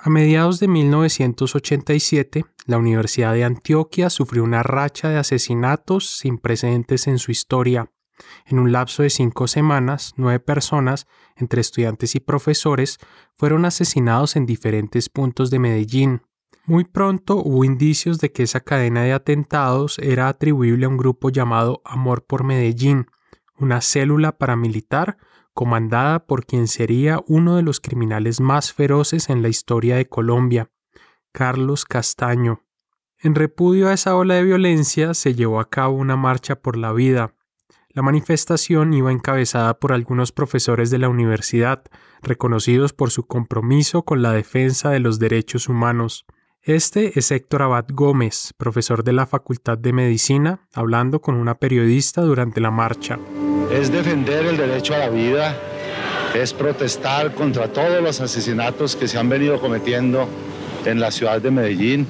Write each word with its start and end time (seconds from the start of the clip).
A 0.00 0.10
mediados 0.10 0.60
de 0.60 0.68
1987, 0.68 2.44
la 2.66 2.78
Universidad 2.78 3.32
de 3.32 3.42
Antioquia 3.42 4.10
sufrió 4.10 4.44
una 4.44 4.62
racha 4.62 5.08
de 5.08 5.16
asesinatos 5.16 6.18
sin 6.18 6.38
precedentes 6.38 7.08
en 7.08 7.18
su 7.18 7.32
historia. 7.32 7.90
En 8.46 8.60
un 8.60 8.70
lapso 8.70 9.02
de 9.02 9.10
cinco 9.10 9.48
semanas, 9.48 10.14
nueve 10.16 10.38
personas, 10.38 11.08
entre 11.34 11.60
estudiantes 11.60 12.14
y 12.14 12.20
profesores, 12.20 12.98
fueron 13.34 13.64
asesinados 13.64 14.36
en 14.36 14.46
diferentes 14.46 15.08
puntos 15.08 15.50
de 15.50 15.58
Medellín. 15.58 16.22
Muy 16.64 16.84
pronto 16.84 17.36
hubo 17.36 17.64
indicios 17.64 18.20
de 18.20 18.30
que 18.30 18.44
esa 18.44 18.60
cadena 18.60 19.02
de 19.02 19.12
atentados 19.12 19.98
era 19.98 20.28
atribuible 20.28 20.86
a 20.86 20.90
un 20.90 20.96
grupo 20.96 21.30
llamado 21.30 21.82
Amor 21.84 22.24
por 22.24 22.44
Medellín, 22.44 23.06
una 23.58 23.80
célula 23.80 24.38
paramilitar 24.38 25.18
comandada 25.58 26.24
por 26.24 26.46
quien 26.46 26.68
sería 26.68 27.18
uno 27.26 27.56
de 27.56 27.62
los 27.62 27.80
criminales 27.80 28.40
más 28.40 28.72
feroces 28.72 29.28
en 29.28 29.42
la 29.42 29.48
historia 29.48 29.96
de 29.96 30.08
Colombia, 30.08 30.70
Carlos 31.32 31.84
Castaño. 31.84 32.62
En 33.18 33.34
repudio 33.34 33.88
a 33.88 33.92
esa 33.92 34.14
ola 34.14 34.34
de 34.34 34.44
violencia 34.44 35.14
se 35.14 35.34
llevó 35.34 35.58
a 35.58 35.68
cabo 35.68 35.96
una 35.96 36.14
marcha 36.14 36.62
por 36.62 36.76
la 36.76 36.92
vida. 36.92 37.34
La 37.88 38.02
manifestación 38.02 38.94
iba 38.94 39.10
encabezada 39.10 39.80
por 39.80 39.92
algunos 39.92 40.30
profesores 40.30 40.90
de 40.90 40.98
la 40.98 41.08
universidad, 41.08 41.82
reconocidos 42.22 42.92
por 42.92 43.10
su 43.10 43.26
compromiso 43.26 44.04
con 44.04 44.22
la 44.22 44.30
defensa 44.30 44.90
de 44.90 45.00
los 45.00 45.18
derechos 45.18 45.68
humanos. 45.68 46.24
Este 46.62 47.18
es 47.18 47.32
Héctor 47.32 47.62
Abad 47.62 47.86
Gómez, 47.92 48.54
profesor 48.56 49.02
de 49.02 49.12
la 49.12 49.26
Facultad 49.26 49.76
de 49.76 49.92
Medicina, 49.92 50.68
hablando 50.72 51.20
con 51.20 51.34
una 51.34 51.56
periodista 51.56 52.22
durante 52.22 52.60
la 52.60 52.70
marcha 52.70 53.18
es 53.70 53.92
defender 53.92 54.46
el 54.46 54.56
derecho 54.56 54.94
a 54.94 54.98
la 54.98 55.08
vida, 55.10 55.56
es 56.34 56.52
protestar 56.52 57.32
contra 57.34 57.68
todos 57.68 58.02
los 58.02 58.20
asesinatos 58.20 58.96
que 58.96 59.08
se 59.08 59.18
han 59.18 59.28
venido 59.28 59.60
cometiendo 59.60 60.28
en 60.84 61.00
la 61.00 61.10
ciudad 61.10 61.40
de 61.40 61.50
Medellín 61.50 62.06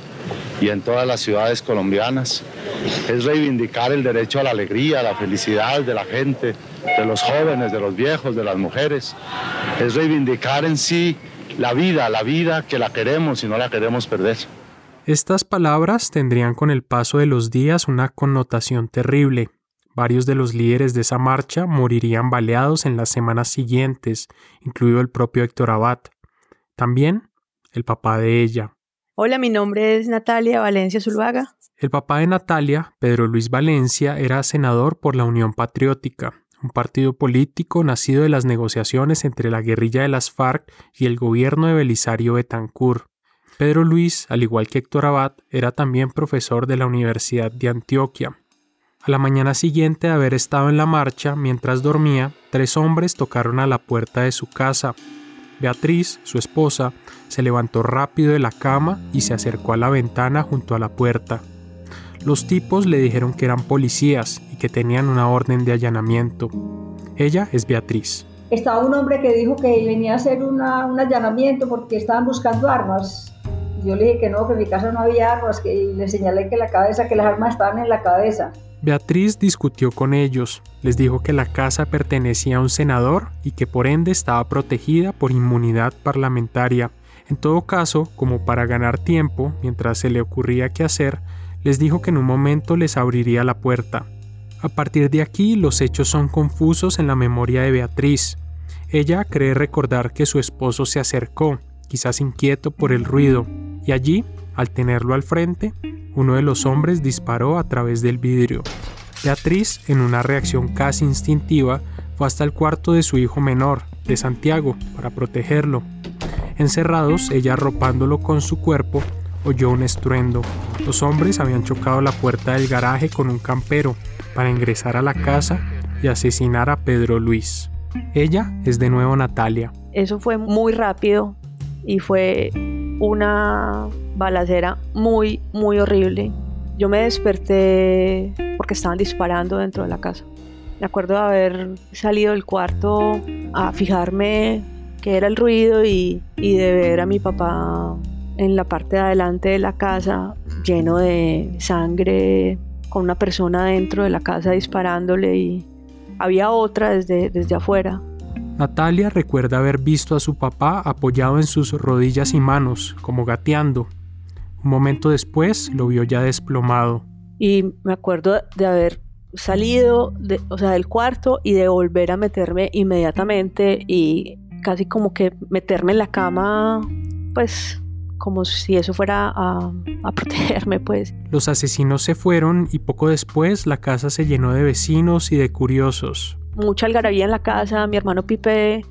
y 0.60 0.68
en 0.68 0.82
todas 0.82 1.06
las 1.06 1.20
ciudades 1.20 1.62
colombianas. 1.62 2.42
Es 3.08 3.24
reivindicar 3.24 3.92
el 3.92 4.02
derecho 4.02 4.40
a 4.40 4.42
la 4.42 4.50
alegría, 4.50 5.00
a 5.00 5.02
la 5.02 5.16
felicidad 5.16 5.82
de 5.82 5.94
la 5.94 6.04
gente, 6.04 6.54
de 6.96 7.06
los 7.06 7.22
jóvenes, 7.22 7.72
de 7.72 7.80
los 7.80 7.94
viejos, 7.96 8.36
de 8.36 8.44
las 8.44 8.56
mujeres. 8.56 9.14
Es 9.80 9.94
reivindicar 9.94 10.64
en 10.64 10.76
sí 10.76 11.16
la 11.58 11.74
vida, 11.74 12.08
la 12.08 12.22
vida 12.22 12.66
que 12.66 12.78
la 12.78 12.92
queremos 12.92 13.42
y 13.42 13.48
no 13.48 13.58
la 13.58 13.68
queremos 13.68 14.06
perder. 14.06 14.36
Estas 15.06 15.42
palabras 15.44 16.10
tendrían 16.10 16.54
con 16.54 16.70
el 16.70 16.82
paso 16.82 17.18
de 17.18 17.26
los 17.26 17.50
días 17.50 17.88
una 17.88 18.10
connotación 18.10 18.88
terrible, 18.88 19.48
Varios 19.98 20.26
de 20.26 20.36
los 20.36 20.54
líderes 20.54 20.94
de 20.94 21.00
esa 21.00 21.18
marcha 21.18 21.66
morirían 21.66 22.30
baleados 22.30 22.86
en 22.86 22.96
las 22.96 23.08
semanas 23.08 23.48
siguientes, 23.48 24.28
incluido 24.60 25.00
el 25.00 25.10
propio 25.10 25.42
Héctor 25.42 25.72
Abad. 25.72 25.98
También 26.76 27.32
el 27.72 27.82
papá 27.82 28.16
de 28.16 28.44
ella. 28.44 28.76
Hola, 29.16 29.38
mi 29.38 29.50
nombre 29.50 29.96
es 29.96 30.06
Natalia 30.06 30.60
Valencia 30.60 31.00
Zuluaga. 31.00 31.56
El 31.76 31.90
papá 31.90 32.18
de 32.20 32.28
Natalia, 32.28 32.94
Pedro 33.00 33.26
Luis 33.26 33.50
Valencia, 33.50 34.20
era 34.20 34.40
senador 34.44 35.00
por 35.00 35.16
la 35.16 35.24
Unión 35.24 35.52
Patriótica, 35.52 36.44
un 36.62 36.70
partido 36.70 37.14
político 37.14 37.82
nacido 37.82 38.22
de 38.22 38.28
las 38.28 38.44
negociaciones 38.44 39.24
entre 39.24 39.50
la 39.50 39.62
guerrilla 39.62 40.02
de 40.02 40.08
las 40.08 40.30
FARC 40.30 40.72
y 40.94 41.06
el 41.06 41.16
gobierno 41.16 41.66
de 41.66 41.74
Belisario 41.74 42.34
Betancourt. 42.34 43.06
Pedro 43.58 43.82
Luis, 43.82 44.26
al 44.28 44.44
igual 44.44 44.68
que 44.68 44.78
Héctor 44.78 45.06
Abad, 45.06 45.32
era 45.50 45.72
también 45.72 46.12
profesor 46.12 46.68
de 46.68 46.76
la 46.76 46.86
Universidad 46.86 47.50
de 47.50 47.68
Antioquia, 47.68 48.38
a 49.02 49.10
la 49.10 49.18
mañana 49.18 49.54
siguiente 49.54 50.08
de 50.08 50.12
haber 50.12 50.34
estado 50.34 50.68
en 50.68 50.76
la 50.76 50.86
marcha, 50.86 51.36
mientras 51.36 51.82
dormía, 51.82 52.32
tres 52.50 52.76
hombres 52.76 53.14
tocaron 53.14 53.60
a 53.60 53.66
la 53.66 53.78
puerta 53.78 54.22
de 54.22 54.32
su 54.32 54.48
casa. 54.48 54.94
Beatriz, 55.60 56.20
su 56.24 56.38
esposa, 56.38 56.92
se 57.28 57.42
levantó 57.42 57.82
rápido 57.82 58.32
de 58.32 58.38
la 58.38 58.50
cama 58.50 59.00
y 59.12 59.22
se 59.22 59.34
acercó 59.34 59.72
a 59.72 59.76
la 59.76 59.90
ventana 59.90 60.42
junto 60.42 60.74
a 60.74 60.78
la 60.78 60.88
puerta. 60.88 61.40
Los 62.24 62.46
tipos 62.46 62.86
le 62.86 62.98
dijeron 62.98 63.32
que 63.32 63.44
eran 63.44 63.62
policías 63.62 64.42
y 64.52 64.56
que 64.56 64.68
tenían 64.68 65.08
una 65.08 65.30
orden 65.30 65.64
de 65.64 65.72
allanamiento. 65.72 66.48
Ella 67.16 67.48
es 67.52 67.66
Beatriz. 67.66 68.26
Estaba 68.50 68.84
un 68.84 68.94
hombre 68.94 69.20
que 69.20 69.32
dijo 69.34 69.56
que 69.56 69.84
venía 69.84 70.14
a 70.14 70.16
hacer 70.16 70.42
un 70.42 70.60
allanamiento 70.60 71.68
porque 71.68 71.96
estaban 71.96 72.24
buscando 72.24 72.68
armas. 72.68 73.32
Yo 73.84 73.94
le 73.94 74.04
dije 74.04 74.18
que 74.20 74.30
no, 74.30 74.46
que 74.46 74.54
en 74.54 74.58
mi 74.58 74.66
casa 74.66 74.90
no 74.90 75.00
había 75.00 75.32
armas, 75.32 75.60
que 75.60 75.92
le 75.94 76.08
señalé 76.08 76.48
que 76.48 76.56
la 76.56 76.68
cabeza, 76.68 77.08
que 77.08 77.14
las 77.14 77.26
armas 77.26 77.54
estaban 77.54 77.78
en 77.78 77.88
la 77.88 78.02
cabeza. 78.02 78.52
Beatriz 78.80 79.38
discutió 79.40 79.90
con 79.90 80.14
ellos, 80.14 80.62
les 80.82 80.96
dijo 80.96 81.20
que 81.20 81.32
la 81.32 81.46
casa 81.46 81.86
pertenecía 81.86 82.58
a 82.58 82.60
un 82.60 82.70
senador 82.70 83.30
y 83.42 83.50
que 83.50 83.66
por 83.66 83.88
ende 83.88 84.12
estaba 84.12 84.48
protegida 84.48 85.12
por 85.12 85.32
inmunidad 85.32 85.92
parlamentaria. 86.02 86.92
En 87.28 87.36
todo 87.36 87.62
caso, 87.62 88.08
como 88.14 88.44
para 88.44 88.66
ganar 88.66 88.98
tiempo, 88.98 89.52
mientras 89.62 89.98
se 89.98 90.10
le 90.10 90.20
ocurría 90.20 90.68
qué 90.68 90.84
hacer, 90.84 91.20
les 91.64 91.80
dijo 91.80 92.00
que 92.00 92.10
en 92.10 92.18
un 92.18 92.24
momento 92.24 92.76
les 92.76 92.96
abriría 92.96 93.42
la 93.42 93.58
puerta. 93.58 94.06
A 94.60 94.68
partir 94.68 95.10
de 95.10 95.22
aquí 95.22 95.56
los 95.56 95.80
hechos 95.80 96.08
son 96.08 96.28
confusos 96.28 97.00
en 97.00 97.08
la 97.08 97.16
memoria 97.16 97.62
de 97.62 97.72
Beatriz. 97.72 98.38
Ella 98.90 99.24
cree 99.24 99.54
recordar 99.54 100.12
que 100.12 100.24
su 100.24 100.38
esposo 100.38 100.86
se 100.86 101.00
acercó, 101.00 101.58
quizás 101.88 102.20
inquieto 102.20 102.70
por 102.70 102.92
el 102.92 103.04
ruido, 103.04 103.44
y 103.84 103.92
allí, 103.92 104.24
al 104.58 104.70
tenerlo 104.70 105.14
al 105.14 105.22
frente, 105.22 105.72
uno 106.16 106.34
de 106.34 106.42
los 106.42 106.66
hombres 106.66 107.00
disparó 107.00 107.60
a 107.60 107.68
través 107.68 108.02
del 108.02 108.18
vidrio. 108.18 108.64
Beatriz, 109.22 109.88
en 109.88 110.00
una 110.00 110.20
reacción 110.24 110.74
casi 110.74 111.04
instintiva, 111.04 111.80
fue 112.16 112.26
hasta 112.26 112.42
el 112.42 112.52
cuarto 112.52 112.92
de 112.92 113.04
su 113.04 113.18
hijo 113.18 113.40
menor, 113.40 113.82
de 114.04 114.16
Santiago, 114.16 114.74
para 114.96 115.10
protegerlo. 115.10 115.84
Encerrados, 116.56 117.30
ella 117.30 117.52
arropándolo 117.52 118.18
con 118.18 118.40
su 118.40 118.60
cuerpo, 118.60 119.00
oyó 119.44 119.70
un 119.70 119.84
estruendo. 119.84 120.42
Los 120.84 121.04
hombres 121.04 121.38
habían 121.38 121.62
chocado 121.62 122.00
la 122.00 122.10
puerta 122.10 122.54
del 122.54 122.66
garaje 122.66 123.08
con 123.08 123.30
un 123.30 123.38
campero 123.38 123.94
para 124.34 124.50
ingresar 124.50 124.96
a 124.96 125.02
la 125.02 125.14
casa 125.14 125.60
y 126.02 126.08
asesinar 126.08 126.68
a 126.68 126.78
Pedro 126.78 127.20
Luis. 127.20 127.70
Ella 128.12 128.52
es 128.64 128.80
de 128.80 128.90
nuevo 128.90 129.14
Natalia. 129.14 129.72
Eso 129.92 130.18
fue 130.18 130.36
muy 130.36 130.72
rápido 130.72 131.36
y 131.84 132.00
fue 132.00 132.50
una 133.00 133.88
balacera 134.16 134.78
muy, 134.94 135.40
muy 135.52 135.78
horrible. 135.78 136.32
Yo 136.78 136.88
me 136.88 136.98
desperté 136.98 138.32
porque 138.56 138.74
estaban 138.74 138.98
disparando 138.98 139.58
dentro 139.58 139.82
de 139.82 139.88
la 139.88 139.98
casa. 139.98 140.24
Me 140.80 140.86
acuerdo 140.86 141.14
de 141.14 141.20
haber 141.20 141.68
salido 141.92 142.32
del 142.32 142.44
cuarto 142.44 143.20
a 143.52 143.72
fijarme 143.72 144.62
qué 145.00 145.16
era 145.16 145.26
el 145.26 145.36
ruido 145.36 145.84
y, 145.84 146.22
y 146.36 146.56
de 146.56 146.72
ver 146.72 147.00
a 147.00 147.06
mi 147.06 147.18
papá 147.18 147.96
en 148.36 148.54
la 148.54 148.64
parte 148.64 148.96
de 148.96 149.02
adelante 149.02 149.48
de 149.48 149.58
la 149.58 149.72
casa 149.72 150.34
lleno 150.64 150.98
de 150.98 151.56
sangre, 151.58 152.58
con 152.88 153.02
una 153.02 153.16
persona 153.16 153.66
dentro 153.66 154.04
de 154.04 154.10
la 154.10 154.20
casa 154.20 154.52
disparándole 154.52 155.36
y 155.36 155.66
había 156.18 156.50
otra 156.50 156.90
desde, 156.90 157.30
desde 157.30 157.54
afuera. 157.54 158.00
Natalia 158.58 159.08
recuerda 159.08 159.58
haber 159.58 159.78
visto 159.78 160.16
a 160.16 160.20
su 160.20 160.34
papá 160.34 160.82
apoyado 160.84 161.36
en 161.36 161.44
sus 161.44 161.72
rodillas 161.72 162.34
y 162.34 162.40
manos, 162.40 162.96
como 163.02 163.24
gateando. 163.24 163.86
Un 164.64 164.70
momento 164.70 165.10
después 165.10 165.72
lo 165.72 165.86
vio 165.86 166.02
ya 166.02 166.22
desplomado. 166.22 167.04
Y 167.38 167.66
me 167.84 167.92
acuerdo 167.92 168.40
de 168.56 168.66
haber 168.66 169.00
salido 169.34 170.12
de, 170.18 170.40
o 170.48 170.58
sea, 170.58 170.70
del 170.72 170.88
cuarto 170.88 171.38
y 171.44 171.52
de 171.52 171.68
volver 171.68 172.10
a 172.10 172.16
meterme 172.16 172.68
inmediatamente 172.72 173.84
y 173.86 174.40
casi 174.64 174.86
como 174.86 175.14
que 175.14 175.32
meterme 175.50 175.92
en 175.92 175.98
la 175.98 176.08
cama, 176.08 176.80
pues 177.34 177.80
como 178.18 178.44
si 178.44 178.76
eso 178.76 178.92
fuera 178.92 179.32
a, 179.36 179.72
a, 180.02 180.12
protegerme, 180.12 180.80
pues. 180.80 181.14
Los 181.30 181.46
asesinos 181.46 182.02
se 182.02 182.16
fueron 182.16 182.68
y 182.72 182.80
poco 182.80 183.08
después 183.08 183.68
la 183.68 183.76
casa 183.76 184.10
se 184.10 184.26
llenó 184.26 184.52
de 184.52 184.64
vecinos 184.64 185.30
y 185.30 185.36
de 185.36 185.52
curiosos 185.52 186.37
mucha 186.58 186.86
algarabía 186.86 187.24
en 187.24 187.30
la 187.30 187.38
casa, 187.38 187.86
mi 187.86 187.96
hermano 187.96 188.24
Pipe 188.24 188.84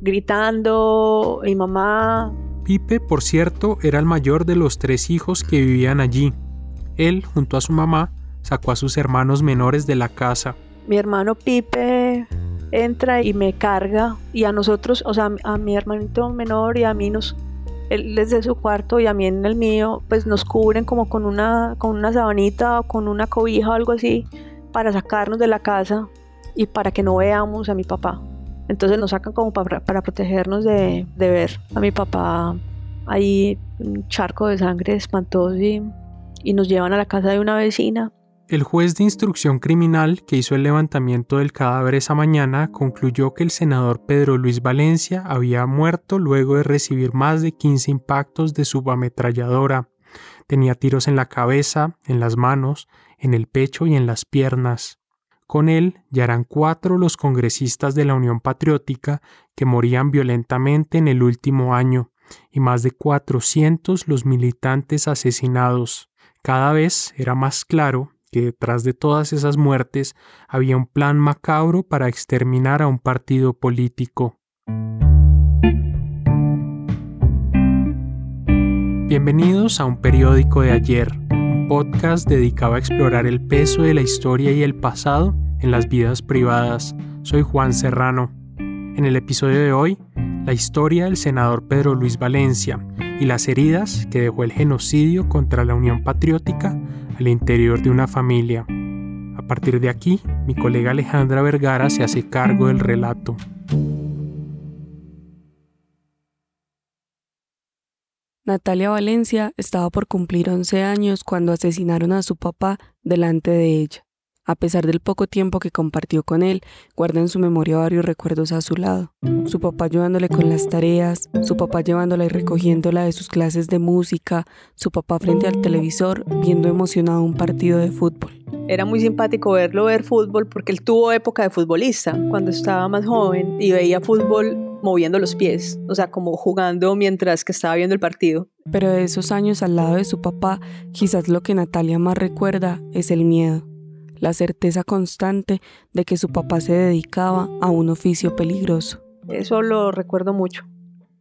gritando, 0.00 1.40
mi 1.42 1.54
mamá. 1.54 2.32
Pipe, 2.64 3.00
por 3.00 3.22
cierto, 3.22 3.78
era 3.82 3.98
el 3.98 4.04
mayor 4.04 4.44
de 4.44 4.56
los 4.56 4.78
tres 4.78 5.10
hijos 5.10 5.42
que 5.42 5.60
vivían 5.60 6.00
allí. 6.00 6.32
Él, 6.96 7.24
junto 7.24 7.56
a 7.56 7.60
su 7.60 7.72
mamá, 7.72 8.12
sacó 8.42 8.72
a 8.72 8.76
sus 8.76 8.96
hermanos 8.96 9.42
menores 9.42 9.86
de 9.86 9.94
la 9.94 10.08
casa. 10.08 10.54
Mi 10.86 10.96
hermano 10.96 11.34
Pipe 11.34 12.26
entra 12.70 13.22
y 13.22 13.32
me 13.32 13.52
carga 13.54 14.16
y 14.32 14.44
a 14.44 14.52
nosotros, 14.52 15.02
o 15.06 15.14
sea, 15.14 15.30
a 15.42 15.56
mi 15.56 15.76
hermanito 15.76 16.28
menor 16.30 16.76
y 16.76 16.84
a 16.84 16.92
mí 16.92 17.08
nos, 17.08 17.36
él 17.88 18.14
desde 18.14 18.42
su 18.42 18.54
cuarto 18.56 19.00
y 19.00 19.06
a 19.06 19.14
mí 19.14 19.26
en 19.26 19.44
el 19.46 19.54
mío, 19.54 20.02
pues 20.08 20.26
nos 20.26 20.44
cubren 20.44 20.84
como 20.84 21.08
con 21.08 21.24
una, 21.24 21.76
con 21.78 21.96
una 21.96 22.12
sabanita 22.12 22.80
o 22.80 22.82
con 22.82 23.08
una 23.08 23.26
cobija 23.26 23.70
o 23.70 23.72
algo 23.72 23.92
así 23.92 24.26
para 24.72 24.92
sacarnos 24.92 25.38
de 25.38 25.46
la 25.46 25.60
casa 25.60 26.08
y 26.54 26.66
para 26.66 26.90
que 26.90 27.02
no 27.02 27.16
veamos 27.16 27.68
a 27.68 27.74
mi 27.74 27.84
papá. 27.84 28.20
Entonces 28.68 28.98
nos 28.98 29.10
sacan 29.10 29.32
como 29.32 29.52
para, 29.52 29.80
para 29.80 30.02
protegernos 30.02 30.64
de, 30.64 31.06
de, 31.16 31.30
ver 31.30 31.60
a 31.74 31.80
mi 31.80 31.90
papá 31.90 32.56
ahí 33.06 33.58
un 33.78 34.08
charco 34.08 34.46
de 34.46 34.58
sangre 34.58 34.94
espantoso 34.94 35.56
y, 35.56 35.82
y, 36.42 36.52
nos 36.54 36.68
llevan 36.68 36.92
a 36.92 36.96
la 36.96 37.04
casa 37.04 37.30
de 37.30 37.40
una 37.40 37.56
vecina 37.56 38.12
El 38.48 38.62
juez 38.62 38.94
de 38.94 39.04
instrucción 39.04 39.58
criminal 39.58 40.24
que 40.24 40.36
hizo 40.36 40.54
el 40.54 40.62
levantamiento 40.62 41.38
del 41.38 41.52
cadáver 41.52 41.94
esa 41.94 42.14
mañana 42.14 42.70
concluyó 42.72 43.34
que 43.34 43.42
el 43.42 43.50
senador 43.50 44.06
Pedro 44.06 44.38
Luis 44.38 44.62
Valencia 44.62 45.22
había 45.26 45.66
muerto 45.66 46.18
luego 46.18 46.56
de 46.56 46.62
recibir 46.62 47.12
más 47.12 47.42
de 47.42 47.52
15 47.52 47.90
impactos 47.90 48.54
de 48.54 48.64
subametralladora. 48.64 49.90
Tenía 50.46 50.74
tiros 50.74 51.06
en 51.06 51.16
la 51.16 51.26
cabeza, 51.26 51.98
en 52.06 52.18
las 52.20 52.38
manos, 52.38 52.88
en 53.18 53.34
el 53.34 53.46
pecho 53.46 53.86
y 53.86 53.94
en 53.94 54.06
las 54.06 54.24
piernas. 54.24 55.03
Con 55.46 55.68
él 55.68 56.00
ya 56.10 56.24
eran 56.24 56.44
cuatro 56.44 56.96
los 56.96 57.16
congresistas 57.16 57.94
de 57.94 58.04
la 58.04 58.14
Unión 58.14 58.40
Patriótica 58.40 59.20
que 59.54 59.66
morían 59.66 60.10
violentamente 60.10 60.98
en 60.98 61.08
el 61.08 61.22
último 61.22 61.74
año 61.74 62.10
y 62.50 62.60
más 62.60 62.82
de 62.82 62.92
400 62.92 64.08
los 64.08 64.24
militantes 64.24 65.06
asesinados. 65.06 66.10
Cada 66.42 66.72
vez 66.72 67.12
era 67.16 67.34
más 67.34 67.64
claro 67.64 68.10
que 68.32 68.40
detrás 68.40 68.84
de 68.84 68.94
todas 68.94 69.32
esas 69.32 69.56
muertes 69.56 70.16
había 70.48 70.76
un 70.76 70.86
plan 70.86 71.18
macabro 71.18 71.82
para 71.82 72.08
exterminar 72.08 72.82
a 72.82 72.88
un 72.88 72.98
partido 72.98 73.52
político. 73.52 74.40
Bienvenidos 79.06 79.78
a 79.78 79.84
un 79.84 80.00
periódico 80.00 80.62
de 80.62 80.72
ayer, 80.72 81.12
podcast 81.66 82.28
dedicado 82.28 82.74
a 82.74 82.78
explorar 82.78 83.26
el 83.26 83.40
peso 83.40 83.82
de 83.82 83.94
la 83.94 84.02
historia 84.02 84.52
y 84.52 84.62
el 84.62 84.74
pasado 84.74 85.34
en 85.60 85.70
las 85.70 85.88
vidas 85.88 86.20
privadas. 86.20 86.94
Soy 87.22 87.42
Juan 87.42 87.72
Serrano. 87.72 88.30
En 88.58 89.04
el 89.04 89.16
episodio 89.16 89.58
de 89.60 89.72
hoy, 89.72 89.98
la 90.44 90.52
historia 90.52 91.04
del 91.04 91.16
senador 91.16 91.66
Pedro 91.66 91.94
Luis 91.94 92.18
Valencia 92.18 92.84
y 93.18 93.24
las 93.24 93.48
heridas 93.48 94.06
que 94.10 94.20
dejó 94.20 94.44
el 94.44 94.52
genocidio 94.52 95.28
contra 95.28 95.64
la 95.64 95.74
Unión 95.74 96.04
Patriótica 96.04 96.78
al 97.18 97.28
interior 97.28 97.82
de 97.82 97.90
una 97.90 98.06
familia. 98.06 98.66
A 99.36 99.42
partir 99.46 99.80
de 99.80 99.88
aquí, 99.88 100.20
mi 100.46 100.54
colega 100.54 100.90
Alejandra 100.90 101.42
Vergara 101.42 101.88
se 101.88 102.04
hace 102.04 102.28
cargo 102.28 102.68
del 102.68 102.78
relato. 102.78 103.36
Natalia 108.46 108.90
Valencia 108.90 109.54
estaba 109.56 109.88
por 109.88 110.06
cumplir 110.06 110.50
11 110.50 110.82
años 110.82 111.24
cuando 111.24 111.52
asesinaron 111.52 112.12
a 112.12 112.22
su 112.22 112.36
papá 112.36 112.78
delante 113.02 113.50
de 113.50 113.80
ella. 113.80 114.06
A 114.46 114.56
pesar 114.56 114.86
del 114.86 115.00
poco 115.00 115.26
tiempo 115.26 115.58
que 115.58 115.70
compartió 115.70 116.22
con 116.22 116.42
él, 116.42 116.60
guarda 116.94 117.18
en 117.18 117.28
su 117.28 117.38
memoria 117.38 117.78
varios 117.78 118.04
recuerdos 118.04 118.52
a 118.52 118.60
su 118.60 118.76
lado. 118.76 119.14
Su 119.46 119.58
papá 119.58 119.86
ayudándole 119.86 120.28
con 120.28 120.50
las 120.50 120.68
tareas, 120.68 121.30
su 121.42 121.56
papá 121.56 121.80
llevándola 121.80 122.26
y 122.26 122.28
recogiéndola 122.28 123.04
de 123.04 123.12
sus 123.12 123.28
clases 123.28 123.68
de 123.68 123.78
música, 123.78 124.44
su 124.74 124.90
papá 124.90 125.18
frente 125.18 125.46
al 125.46 125.62
televisor 125.62 126.26
viendo 126.42 126.68
emocionado 126.68 127.22
un 127.22 127.32
partido 127.32 127.78
de 127.78 127.90
fútbol. 127.90 128.32
Era 128.68 128.84
muy 128.84 129.00
simpático 129.00 129.52
verlo 129.52 129.86
ver 129.86 130.04
fútbol 130.04 130.46
porque 130.46 130.72
él 130.72 130.82
tuvo 130.82 131.10
época 131.12 131.42
de 131.44 131.50
futbolista 131.50 132.14
cuando 132.28 132.50
estaba 132.50 132.86
más 132.88 133.06
joven 133.06 133.56
y 133.60 133.72
veía 133.72 134.02
fútbol 134.02 134.78
moviendo 134.82 135.18
los 135.18 135.34
pies, 135.34 135.78
o 135.88 135.94
sea, 135.94 136.10
como 136.10 136.36
jugando 136.36 136.94
mientras 136.96 137.44
que 137.44 137.52
estaba 137.52 137.76
viendo 137.76 137.94
el 137.94 138.00
partido. 138.00 138.48
Pero 138.70 138.90
de 138.90 139.04
esos 139.04 139.32
años 139.32 139.62
al 139.62 139.76
lado 139.76 139.94
de 139.94 140.04
su 140.04 140.20
papá, 140.20 140.60
quizás 140.92 141.28
lo 141.28 141.42
que 141.42 141.54
Natalia 141.54 141.98
más 141.98 142.18
recuerda 142.18 142.82
es 142.92 143.10
el 143.10 143.24
miedo 143.24 143.73
la 144.18 144.32
certeza 144.32 144.84
constante 144.84 145.60
de 145.92 146.04
que 146.04 146.16
su 146.16 146.28
papá 146.28 146.60
se 146.60 146.72
dedicaba 146.72 147.48
a 147.60 147.70
un 147.70 147.90
oficio 147.90 148.36
peligroso. 148.36 149.02
Eso 149.28 149.62
lo 149.62 149.90
recuerdo 149.90 150.32
mucho, 150.32 150.64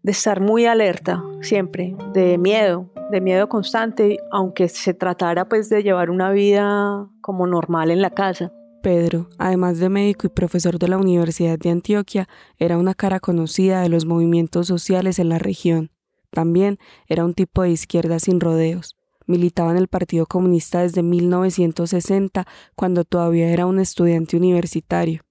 de 0.01 0.12
estar 0.12 0.42
muy 0.42 0.66
alerta 0.66 1.24
siempre, 1.42 1.95
de 2.13 2.38
miedo, 2.38 2.90
de 3.12 3.22
miedo 3.22 3.48
constante, 3.48 4.18
aunque 4.31 4.68
se 4.68 4.94
tratara 4.94 5.48
pues 5.48 5.69
de 5.69 5.84
llevar 5.84 6.10
una 6.10 6.31
vida 6.31 7.07
como 7.22 7.48
normal 7.48 7.92
en 7.92 8.01
la 8.01 8.10
casa. 8.10 8.51
Pedro, 8.81 9.30
además 9.38 9.80
de 9.80 9.88
médico 9.88 10.28
y 10.28 10.30
profesor 10.30 10.78
de 10.78 10.90
la 10.90 10.98
Universidad 10.98 11.57
de 11.57 11.69
Antioquia, 11.69 12.28
era 12.57 12.78
una 12.78 12.94
cara 12.94 13.22
conocida 13.22 13.81
de 13.81 13.88
los 13.88 14.06
movimientos 14.06 14.68
sociales 14.68 15.19
en 15.19 15.30
la 15.30 15.40
región. 15.40 15.92
También 16.31 16.80
era 17.07 17.24
un 17.24 17.34
tipo 17.34 17.62
de 17.62 17.69
izquierda 17.69 18.19
sin 18.19 18.42
rodeos. 18.42 18.98
Militaba 19.25 19.71
en 19.71 19.77
el 19.77 19.87
Partido 19.87 20.25
Comunista 20.25 20.81
desde 20.81 21.03
1960, 21.03 22.45
cuando 22.75 23.03
todavía 23.03 23.49
era 23.49 23.65
un 23.65 23.79
estudiante 23.79 24.37
universitario. 24.37 25.23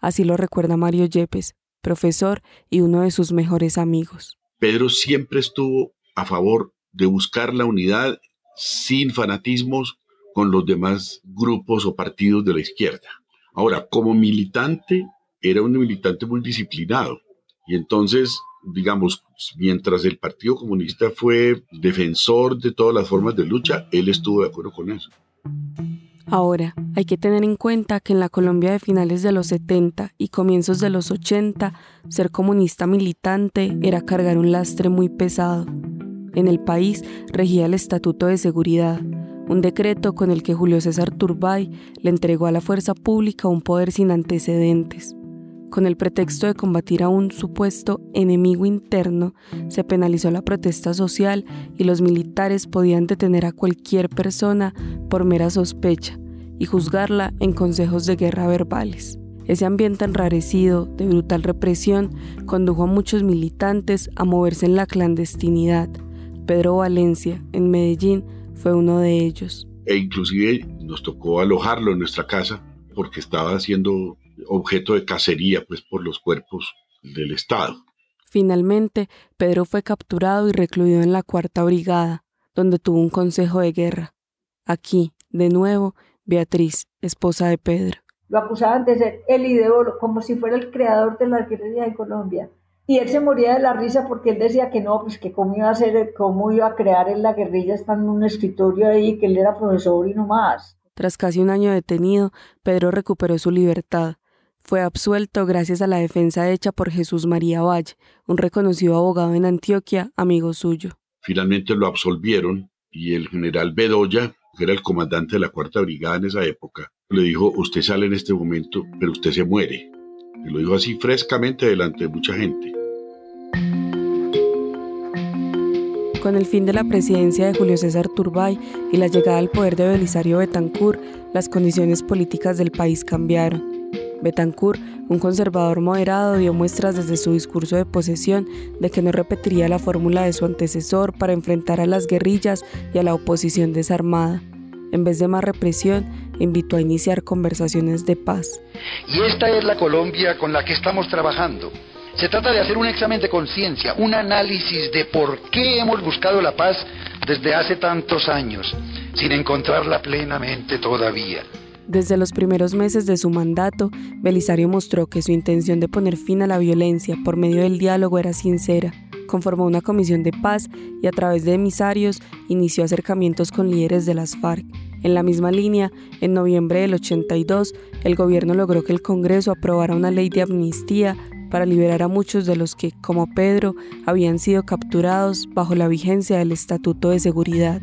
Así 0.00 0.24
lo 0.24 0.36
recuerda 0.36 0.76
Mario 0.76 1.06
Yepes, 1.06 1.54
profesor 1.80 2.42
y 2.70 2.80
uno 2.80 3.02
de 3.02 3.10
sus 3.10 3.32
mejores 3.32 3.78
amigos. 3.78 4.38
Pedro 4.58 4.88
siempre 4.88 5.40
estuvo 5.40 5.92
a 6.14 6.24
favor 6.24 6.72
de 6.92 7.06
buscar 7.06 7.54
la 7.54 7.64
unidad 7.64 8.18
sin 8.56 9.12
fanatismos 9.12 9.98
con 10.34 10.50
los 10.50 10.66
demás 10.66 11.20
grupos 11.24 11.86
o 11.86 11.94
partidos 11.94 12.44
de 12.44 12.54
la 12.54 12.60
izquierda. 12.60 13.08
Ahora, 13.54 13.86
como 13.88 14.14
militante, 14.14 15.06
era 15.40 15.62
un 15.62 15.72
militante 15.72 16.26
muy 16.26 16.40
disciplinado 16.40 17.20
y 17.66 17.74
entonces 17.74 18.38
digamos, 18.66 19.24
mientras 19.56 20.04
el 20.04 20.18
Partido 20.18 20.56
Comunista 20.56 21.10
fue 21.10 21.62
defensor 21.70 22.58
de 22.58 22.72
todas 22.72 22.94
las 22.94 23.08
formas 23.08 23.36
de 23.36 23.44
lucha, 23.44 23.86
él 23.92 24.08
estuvo 24.08 24.42
de 24.42 24.48
acuerdo 24.48 24.72
con 24.72 24.90
eso. 24.90 25.10
Ahora, 26.28 26.74
hay 26.96 27.04
que 27.04 27.16
tener 27.16 27.44
en 27.44 27.54
cuenta 27.54 28.00
que 28.00 28.12
en 28.12 28.18
la 28.18 28.28
Colombia 28.28 28.72
de 28.72 28.80
finales 28.80 29.22
de 29.22 29.30
los 29.30 29.46
70 29.46 30.12
y 30.18 30.28
comienzos 30.28 30.80
de 30.80 30.90
los 30.90 31.12
80, 31.12 31.72
ser 32.08 32.32
comunista 32.32 32.88
militante 32.88 33.78
era 33.80 34.00
cargar 34.00 34.36
un 34.36 34.50
lastre 34.50 34.88
muy 34.88 35.08
pesado. 35.08 35.66
En 36.34 36.48
el 36.48 36.58
país 36.58 37.04
regía 37.32 37.66
el 37.66 37.74
Estatuto 37.74 38.26
de 38.26 38.38
Seguridad, 38.38 39.00
un 39.48 39.60
decreto 39.60 40.16
con 40.16 40.32
el 40.32 40.42
que 40.42 40.54
Julio 40.54 40.80
César 40.80 41.12
Turbay 41.12 41.70
le 42.02 42.10
entregó 42.10 42.46
a 42.46 42.52
la 42.52 42.60
fuerza 42.60 42.94
pública 42.94 43.46
un 43.46 43.62
poder 43.62 43.92
sin 43.92 44.10
antecedentes. 44.10 45.14
Con 45.70 45.86
el 45.86 45.96
pretexto 45.96 46.46
de 46.46 46.54
combatir 46.54 47.02
a 47.02 47.08
un 47.08 47.32
supuesto 47.32 48.00
enemigo 48.14 48.66
interno, 48.66 49.34
se 49.68 49.84
penalizó 49.84 50.30
la 50.30 50.42
protesta 50.42 50.94
social 50.94 51.44
y 51.76 51.84
los 51.84 52.00
militares 52.00 52.66
podían 52.66 53.06
detener 53.06 53.44
a 53.44 53.52
cualquier 53.52 54.08
persona 54.08 54.74
por 55.10 55.24
mera 55.24 55.50
sospecha 55.50 56.18
y 56.58 56.66
juzgarla 56.66 57.34
en 57.40 57.52
consejos 57.52 58.06
de 58.06 58.16
guerra 58.16 58.46
verbales. 58.46 59.18
Ese 59.46 59.64
ambiente 59.64 60.04
enrarecido 60.04 60.86
de 60.86 61.06
brutal 61.06 61.42
represión 61.42 62.10
condujo 62.46 62.84
a 62.84 62.86
muchos 62.86 63.22
militantes 63.22 64.10
a 64.16 64.24
moverse 64.24 64.66
en 64.66 64.76
la 64.76 64.86
clandestinidad. 64.86 65.88
Pedro 66.46 66.76
Valencia, 66.76 67.42
en 67.52 67.70
Medellín, 67.70 68.24
fue 68.54 68.74
uno 68.74 68.98
de 68.98 69.18
ellos. 69.18 69.68
E 69.84 69.96
inclusive 69.96 70.66
nos 70.80 71.02
tocó 71.02 71.40
alojarlo 71.40 71.92
en 71.92 71.98
nuestra 71.98 72.26
casa 72.26 72.62
porque 72.94 73.20
estaba 73.20 73.54
haciendo 73.54 74.16
objeto 74.46 74.94
de 74.94 75.04
cacería 75.04 75.64
pues, 75.66 75.82
por 75.82 76.04
los 76.04 76.18
cuerpos 76.18 76.74
del 77.02 77.32
Estado. 77.32 77.76
Finalmente, 78.28 79.08
Pedro 79.36 79.64
fue 79.64 79.82
capturado 79.82 80.48
y 80.48 80.52
recluido 80.52 81.00
en 81.02 81.12
la 81.12 81.22
Cuarta 81.22 81.62
Brigada, 81.64 82.24
donde 82.54 82.78
tuvo 82.78 83.00
un 83.00 83.10
consejo 83.10 83.60
de 83.60 83.72
guerra. 83.72 84.14
Aquí, 84.64 85.12
de 85.30 85.48
nuevo, 85.48 85.94
Beatriz, 86.24 86.86
esposa 87.00 87.48
de 87.48 87.56
Pedro. 87.56 88.00
Lo 88.28 88.40
acusaban 88.40 88.84
de 88.84 88.98
ser 88.98 89.22
el 89.28 89.46
ideólogo, 89.46 89.98
como 89.98 90.20
si 90.20 90.34
fuera 90.34 90.56
el 90.56 90.70
creador 90.70 91.18
de 91.18 91.28
la 91.28 91.46
guerrilla 91.46 91.86
en 91.86 91.94
Colombia. 91.94 92.50
Y 92.88 92.98
él 92.98 93.08
se 93.08 93.20
moría 93.20 93.54
de 93.54 93.62
la 93.62 93.72
risa 93.72 94.06
porque 94.08 94.30
él 94.30 94.38
decía 94.38 94.70
que 94.70 94.80
no, 94.80 95.00
pues 95.02 95.18
que 95.18 95.32
cómo 95.32 95.56
iba 95.56 95.70
a 95.70 95.74
ser, 95.74 96.12
cómo 96.16 96.50
iba 96.52 96.66
a 96.66 96.74
crear 96.74 97.08
en 97.08 97.22
la 97.22 97.34
guerrilla 97.34 97.74
estando 97.74 98.04
en 98.04 98.10
un 98.10 98.24
escritorio 98.24 98.88
ahí, 98.88 99.18
que 99.18 99.26
él 99.26 99.36
era 99.36 99.56
profesor 99.56 100.08
y 100.08 100.14
no 100.14 100.26
más. 100.26 100.78
Tras 100.94 101.16
casi 101.16 101.40
un 101.40 101.50
año 101.50 101.72
detenido, 101.72 102.32
Pedro 102.62 102.90
recuperó 102.90 103.38
su 103.38 103.50
libertad 103.50 104.16
fue 104.66 104.80
absuelto 104.80 105.46
gracias 105.46 105.80
a 105.80 105.86
la 105.86 105.98
defensa 105.98 106.50
hecha 106.50 106.72
por 106.72 106.90
Jesús 106.90 107.24
María 107.24 107.62
Valle, 107.62 107.94
un 108.26 108.36
reconocido 108.36 108.96
abogado 108.96 109.32
en 109.34 109.44
Antioquia, 109.44 110.10
amigo 110.16 110.52
suyo. 110.54 110.98
Finalmente 111.22 111.76
lo 111.76 111.86
absolvieron 111.86 112.68
y 112.90 113.14
el 113.14 113.28
general 113.28 113.72
Bedoya, 113.72 114.34
que 114.58 114.64
era 114.64 114.72
el 114.72 114.82
comandante 114.82 115.36
de 115.36 115.40
la 115.40 115.50
Cuarta 115.50 115.80
Brigada 115.82 116.16
en 116.16 116.24
esa 116.24 116.44
época, 116.44 116.90
le 117.10 117.22
dijo, 117.22 117.52
usted 117.56 117.82
sale 117.82 118.06
en 118.06 118.14
este 118.14 118.34
momento, 118.34 118.82
pero 118.98 119.12
usted 119.12 119.30
se 119.30 119.44
muere. 119.44 119.88
Y 120.44 120.50
lo 120.50 120.58
dijo 120.58 120.74
así 120.74 120.98
frescamente 121.00 121.66
delante 121.66 122.04
de 122.04 122.08
mucha 122.08 122.34
gente. 122.34 122.72
Con 126.20 126.34
el 126.34 126.44
fin 126.44 126.66
de 126.66 126.72
la 126.72 126.82
presidencia 126.82 127.46
de 127.46 127.56
Julio 127.56 127.76
César 127.76 128.08
Turbay 128.08 128.58
y 128.92 128.96
la 128.96 129.06
llegada 129.06 129.38
al 129.38 129.48
poder 129.48 129.76
de 129.76 129.86
Belisario 129.86 130.38
Betancourt, 130.38 131.00
las 131.32 131.48
condiciones 131.48 132.02
políticas 132.02 132.58
del 132.58 132.72
país 132.72 133.04
cambiaron. 133.04 133.75
Betancourt, 134.22 134.80
un 135.08 135.18
conservador 135.18 135.80
moderado, 135.80 136.36
dio 136.36 136.52
muestras 136.52 136.96
desde 136.96 137.16
su 137.16 137.32
discurso 137.32 137.76
de 137.76 137.84
posesión 137.84 138.46
de 138.80 138.90
que 138.90 139.02
no 139.02 139.12
repetiría 139.12 139.68
la 139.68 139.78
fórmula 139.78 140.22
de 140.22 140.32
su 140.32 140.44
antecesor 140.44 141.16
para 141.16 141.32
enfrentar 141.32 141.80
a 141.80 141.86
las 141.86 142.06
guerrillas 142.06 142.64
y 142.92 142.98
a 142.98 143.02
la 143.02 143.14
oposición 143.14 143.72
desarmada. 143.72 144.42
En 144.92 145.04
vez 145.04 145.18
de 145.18 145.28
más 145.28 145.44
represión, 145.44 146.06
invitó 146.38 146.76
a 146.76 146.80
iniciar 146.80 147.24
conversaciones 147.24 148.06
de 148.06 148.16
paz. 148.16 148.60
Y 149.08 149.20
esta 149.22 149.48
es 149.50 149.64
la 149.64 149.76
Colombia 149.76 150.38
con 150.38 150.52
la 150.52 150.64
que 150.64 150.72
estamos 150.72 151.08
trabajando. 151.08 151.70
Se 152.16 152.28
trata 152.28 152.50
de 152.50 152.60
hacer 152.60 152.78
un 152.78 152.86
examen 152.86 153.20
de 153.20 153.28
conciencia, 153.28 153.94
un 153.98 154.14
análisis 154.14 154.90
de 154.92 155.04
por 155.06 155.38
qué 155.50 155.80
hemos 155.80 156.02
buscado 156.02 156.40
la 156.40 156.56
paz 156.56 156.76
desde 157.26 157.54
hace 157.54 157.76
tantos 157.76 158.28
años 158.28 158.74
sin 159.14 159.32
encontrarla 159.32 160.00
plenamente 160.00 160.78
todavía. 160.78 161.42
Desde 161.88 162.16
los 162.16 162.32
primeros 162.32 162.74
meses 162.74 163.06
de 163.06 163.16
su 163.16 163.30
mandato, 163.30 163.90
Belisario 164.20 164.68
mostró 164.68 165.06
que 165.06 165.22
su 165.22 165.30
intención 165.30 165.78
de 165.78 165.88
poner 165.88 166.16
fin 166.16 166.42
a 166.42 166.48
la 166.48 166.58
violencia 166.58 167.16
por 167.24 167.36
medio 167.36 167.62
del 167.62 167.78
diálogo 167.78 168.18
era 168.18 168.32
sincera. 168.32 168.92
Conformó 169.28 169.66
una 169.66 169.80
comisión 169.80 170.24
de 170.24 170.32
paz 170.32 170.68
y 171.00 171.06
a 171.06 171.12
través 171.12 171.44
de 171.44 171.54
emisarios 171.54 172.20
inició 172.48 172.84
acercamientos 172.84 173.52
con 173.52 173.70
líderes 173.70 174.04
de 174.04 174.14
las 174.14 174.36
FARC. 174.36 174.64
En 175.02 175.14
la 175.14 175.22
misma 175.22 175.52
línea, 175.52 175.92
en 176.20 176.32
noviembre 176.32 176.80
del 176.80 176.94
82, 176.94 177.72
el 178.02 178.16
gobierno 178.16 178.54
logró 178.54 178.82
que 178.82 178.92
el 178.92 179.02
Congreso 179.02 179.52
aprobara 179.52 179.94
una 179.94 180.10
ley 180.10 180.28
de 180.28 180.42
amnistía 180.42 181.16
para 181.50 181.66
liberar 181.66 182.02
a 182.02 182.08
muchos 182.08 182.46
de 182.46 182.56
los 182.56 182.74
que, 182.74 182.92
como 183.00 183.32
Pedro, 183.32 183.76
habían 184.06 184.40
sido 184.40 184.64
capturados 184.64 185.48
bajo 185.54 185.76
la 185.76 185.86
vigencia 185.86 186.38
del 186.38 186.50
Estatuto 186.50 187.10
de 187.10 187.20
Seguridad. 187.20 187.80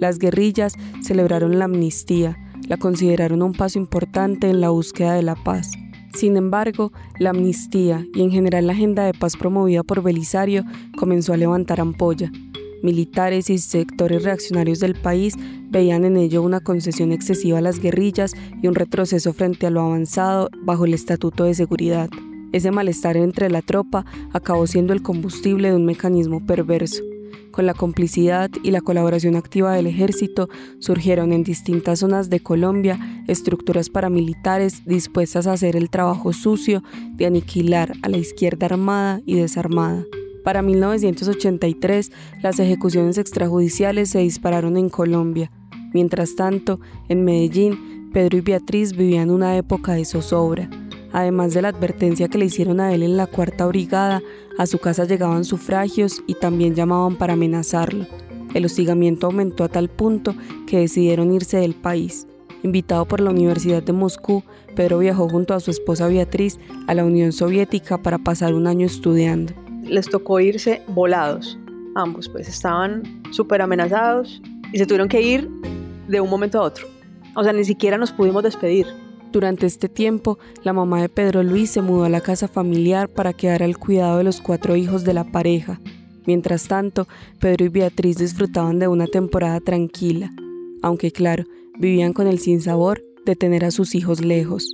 Las 0.00 0.18
guerrillas 0.18 0.74
celebraron 1.02 1.58
la 1.58 1.66
amnistía, 1.66 2.38
la 2.68 2.76
consideraron 2.76 3.42
un 3.42 3.52
paso 3.52 3.78
importante 3.78 4.48
en 4.48 4.60
la 4.60 4.70
búsqueda 4.70 5.14
de 5.14 5.22
la 5.22 5.34
paz. 5.34 5.72
Sin 6.14 6.36
embargo, 6.36 6.92
la 7.18 7.30
amnistía 7.30 8.06
y 8.14 8.22
en 8.22 8.30
general 8.30 8.66
la 8.66 8.72
agenda 8.72 9.04
de 9.04 9.14
paz 9.14 9.36
promovida 9.36 9.82
por 9.82 10.02
Belisario 10.02 10.64
comenzó 10.96 11.32
a 11.32 11.36
levantar 11.36 11.80
ampolla. 11.80 12.30
Militares 12.82 13.50
y 13.50 13.58
sectores 13.58 14.22
reaccionarios 14.22 14.78
del 14.78 14.94
país 14.94 15.34
veían 15.68 16.04
en 16.04 16.16
ello 16.16 16.42
una 16.42 16.60
concesión 16.60 17.12
excesiva 17.12 17.58
a 17.58 17.62
las 17.62 17.80
guerrillas 17.80 18.34
y 18.62 18.68
un 18.68 18.74
retroceso 18.74 19.32
frente 19.32 19.66
a 19.66 19.70
lo 19.70 19.80
avanzado 19.80 20.48
bajo 20.62 20.84
el 20.84 20.94
Estatuto 20.94 21.44
de 21.44 21.54
Seguridad. 21.54 22.08
Ese 22.52 22.70
malestar 22.70 23.16
entre 23.16 23.50
la 23.50 23.62
tropa 23.62 24.06
acabó 24.32 24.66
siendo 24.66 24.92
el 24.92 25.02
combustible 25.02 25.70
de 25.70 25.76
un 25.76 25.84
mecanismo 25.84 26.44
perverso. 26.46 27.02
Con 27.58 27.66
la 27.66 27.74
complicidad 27.74 28.52
y 28.62 28.70
la 28.70 28.80
colaboración 28.80 29.34
activa 29.34 29.74
del 29.74 29.88
ejército, 29.88 30.48
surgieron 30.78 31.32
en 31.32 31.42
distintas 31.42 31.98
zonas 31.98 32.30
de 32.30 32.38
Colombia 32.38 33.24
estructuras 33.26 33.90
paramilitares 33.90 34.84
dispuestas 34.84 35.48
a 35.48 35.54
hacer 35.54 35.74
el 35.74 35.90
trabajo 35.90 36.32
sucio 36.32 36.84
de 37.16 37.26
aniquilar 37.26 37.94
a 38.02 38.10
la 38.10 38.16
izquierda 38.16 38.66
armada 38.66 39.20
y 39.26 39.40
desarmada. 39.40 40.04
Para 40.44 40.62
1983, 40.62 42.12
las 42.44 42.60
ejecuciones 42.60 43.18
extrajudiciales 43.18 44.10
se 44.10 44.20
dispararon 44.20 44.76
en 44.76 44.88
Colombia. 44.88 45.50
Mientras 45.92 46.36
tanto, 46.36 46.78
en 47.08 47.24
Medellín, 47.24 48.10
Pedro 48.12 48.38
y 48.38 48.42
Beatriz 48.42 48.96
vivían 48.96 49.30
una 49.30 49.56
época 49.56 49.94
de 49.94 50.04
zozobra. 50.04 50.70
Además 51.12 51.54
de 51.54 51.62
la 51.62 51.68
advertencia 51.68 52.28
que 52.28 52.38
le 52.38 52.46
hicieron 52.46 52.80
a 52.80 52.92
él 52.92 53.02
en 53.02 53.16
la 53.16 53.26
cuarta 53.26 53.66
brigada, 53.66 54.22
a 54.58 54.66
su 54.66 54.78
casa 54.78 55.04
llegaban 55.04 55.44
sufragios 55.44 56.22
y 56.26 56.34
también 56.34 56.74
llamaban 56.74 57.16
para 57.16 57.32
amenazarlo. 57.32 58.06
El 58.54 58.64
hostigamiento 58.64 59.26
aumentó 59.26 59.64
a 59.64 59.68
tal 59.68 59.88
punto 59.88 60.34
que 60.66 60.78
decidieron 60.78 61.32
irse 61.32 61.58
del 61.58 61.74
país. 61.74 62.26
Invitado 62.62 63.06
por 63.06 63.20
la 63.20 63.30
Universidad 63.30 63.82
de 63.82 63.92
Moscú, 63.92 64.42
Pedro 64.74 64.98
viajó 64.98 65.28
junto 65.28 65.54
a 65.54 65.60
su 65.60 65.70
esposa 65.70 66.08
Beatriz 66.08 66.58
a 66.86 66.94
la 66.94 67.04
Unión 67.04 67.32
Soviética 67.32 67.98
para 67.98 68.18
pasar 68.18 68.54
un 68.54 68.66
año 68.66 68.86
estudiando. 68.86 69.52
Les 69.84 70.08
tocó 70.08 70.40
irse 70.40 70.82
volados. 70.88 71.58
Ambos 71.94 72.28
pues 72.28 72.48
estaban 72.48 73.02
súper 73.30 73.62
amenazados 73.62 74.42
y 74.72 74.78
se 74.78 74.86
tuvieron 74.86 75.08
que 75.08 75.22
ir 75.22 75.48
de 76.08 76.20
un 76.20 76.28
momento 76.28 76.58
a 76.58 76.62
otro. 76.62 76.86
O 77.36 77.44
sea, 77.44 77.52
ni 77.52 77.64
siquiera 77.64 77.96
nos 77.96 78.12
pudimos 78.12 78.42
despedir. 78.42 78.86
Durante 79.32 79.66
este 79.66 79.88
tiempo, 79.90 80.38
la 80.64 80.72
mamá 80.72 81.02
de 81.02 81.10
Pedro 81.10 81.42
Luis 81.42 81.70
se 81.70 81.82
mudó 81.82 82.04
a 82.04 82.08
la 82.08 82.22
casa 82.22 82.48
familiar 82.48 83.08
para 83.08 83.34
quedar 83.34 83.62
al 83.62 83.76
cuidado 83.76 84.18
de 84.18 84.24
los 84.24 84.40
cuatro 84.40 84.74
hijos 84.74 85.04
de 85.04 85.12
la 85.12 85.24
pareja. 85.24 85.80
Mientras 86.26 86.66
tanto, 86.66 87.06
Pedro 87.38 87.66
y 87.66 87.68
Beatriz 87.68 88.16
disfrutaban 88.16 88.78
de 88.78 88.88
una 88.88 89.06
temporada 89.06 89.60
tranquila, 89.60 90.30
aunque 90.82 91.12
claro, 91.12 91.44
vivían 91.78 92.14
con 92.14 92.26
el 92.26 92.38
sinsabor 92.38 93.02
de 93.26 93.36
tener 93.36 93.64
a 93.64 93.70
sus 93.70 93.94
hijos 93.94 94.24
lejos. 94.24 94.70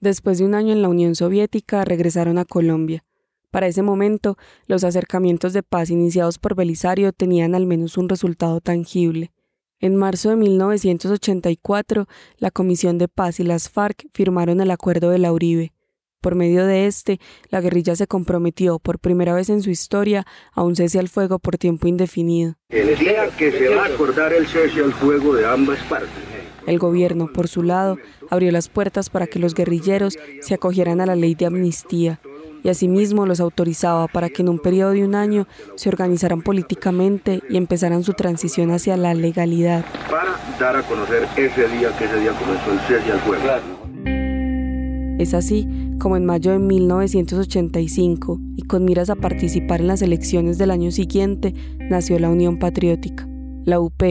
Después 0.00 0.38
de 0.38 0.44
un 0.44 0.54
año 0.54 0.72
en 0.72 0.82
la 0.82 0.88
Unión 0.88 1.14
Soviética, 1.14 1.84
regresaron 1.84 2.38
a 2.38 2.44
Colombia. 2.44 3.04
Para 3.50 3.66
ese 3.66 3.82
momento, 3.82 4.36
los 4.66 4.84
acercamientos 4.84 5.54
de 5.54 5.62
paz 5.62 5.88
iniciados 5.88 6.38
por 6.38 6.54
Belisario 6.54 7.12
tenían 7.12 7.54
al 7.54 7.66
menos 7.66 7.96
un 7.96 8.08
resultado 8.08 8.60
tangible. 8.60 9.32
En 9.80 9.94
marzo 9.94 10.30
de 10.30 10.36
1984, 10.36 12.08
la 12.38 12.50
Comisión 12.50 12.98
de 12.98 13.06
Paz 13.06 13.38
y 13.38 13.44
las 13.44 13.70
FARC 13.70 14.06
firmaron 14.12 14.60
el 14.60 14.72
Acuerdo 14.72 15.10
de 15.10 15.18
la 15.18 15.32
Uribe. 15.32 15.72
Por 16.20 16.34
medio 16.34 16.66
de 16.66 16.86
este, 16.86 17.20
la 17.48 17.60
guerrilla 17.60 17.94
se 17.94 18.08
comprometió 18.08 18.80
por 18.80 18.98
primera 18.98 19.34
vez 19.34 19.50
en 19.50 19.62
su 19.62 19.70
historia 19.70 20.26
a 20.52 20.64
un 20.64 20.74
cese 20.74 20.98
al 20.98 21.08
fuego 21.08 21.38
por 21.38 21.58
tiempo 21.58 21.86
indefinido. 21.86 22.54
El 22.70 22.98
día 22.98 23.30
que 23.38 23.52
se 23.52 23.68
va 23.68 23.84
a 23.84 23.86
acordar 23.86 24.32
el 24.32 24.48
cese 24.48 24.82
al 24.82 24.92
fuego 24.92 25.32
de 25.34 25.46
ambas 25.46 25.78
partes. 25.84 26.10
El 26.66 26.80
gobierno, 26.80 27.32
por 27.32 27.46
su 27.46 27.62
lado, 27.62 27.98
abrió 28.30 28.50
las 28.50 28.68
puertas 28.68 29.10
para 29.10 29.28
que 29.28 29.38
los 29.38 29.54
guerrilleros 29.54 30.18
se 30.40 30.54
acogieran 30.54 31.00
a 31.00 31.06
la 31.06 31.14
ley 31.14 31.36
de 31.36 31.46
amnistía, 31.46 32.20
y 32.68 32.70
asimismo 32.70 33.24
los 33.24 33.40
autorizaba 33.40 34.08
para 34.08 34.28
que 34.28 34.42
en 34.42 34.50
un 34.50 34.58
periodo 34.58 34.90
de 34.90 35.02
un 35.02 35.14
año 35.14 35.46
se 35.74 35.88
organizaran 35.88 36.42
políticamente 36.42 37.40
y 37.48 37.56
empezaran 37.56 38.04
su 38.04 38.12
transición 38.12 38.70
hacia 38.72 38.98
la 38.98 39.14
legalidad. 39.14 39.86
Para 40.10 40.36
dar 40.60 40.76
a 40.76 40.82
conocer 40.82 41.26
ese 41.38 41.66
día 41.66 41.96
que 41.96 42.04
ese 42.04 42.20
día 42.20 42.32
comenzó 42.32 42.72
el 42.72 42.80
cese 42.80 43.10
al 43.10 43.20
fuego. 43.20 43.42
Es 45.18 45.32
así 45.32 45.66
como 45.98 46.18
en 46.18 46.26
mayo 46.26 46.50
de 46.50 46.58
1985, 46.58 48.38
y 48.56 48.62
con 48.64 48.84
miras 48.84 49.08
a 49.08 49.16
participar 49.16 49.80
en 49.80 49.86
las 49.86 50.02
elecciones 50.02 50.58
del 50.58 50.70
año 50.70 50.90
siguiente, 50.90 51.54
nació 51.88 52.18
la 52.18 52.28
Unión 52.28 52.58
Patriótica. 52.58 53.26
La 53.64 53.80
UP, 53.80 54.02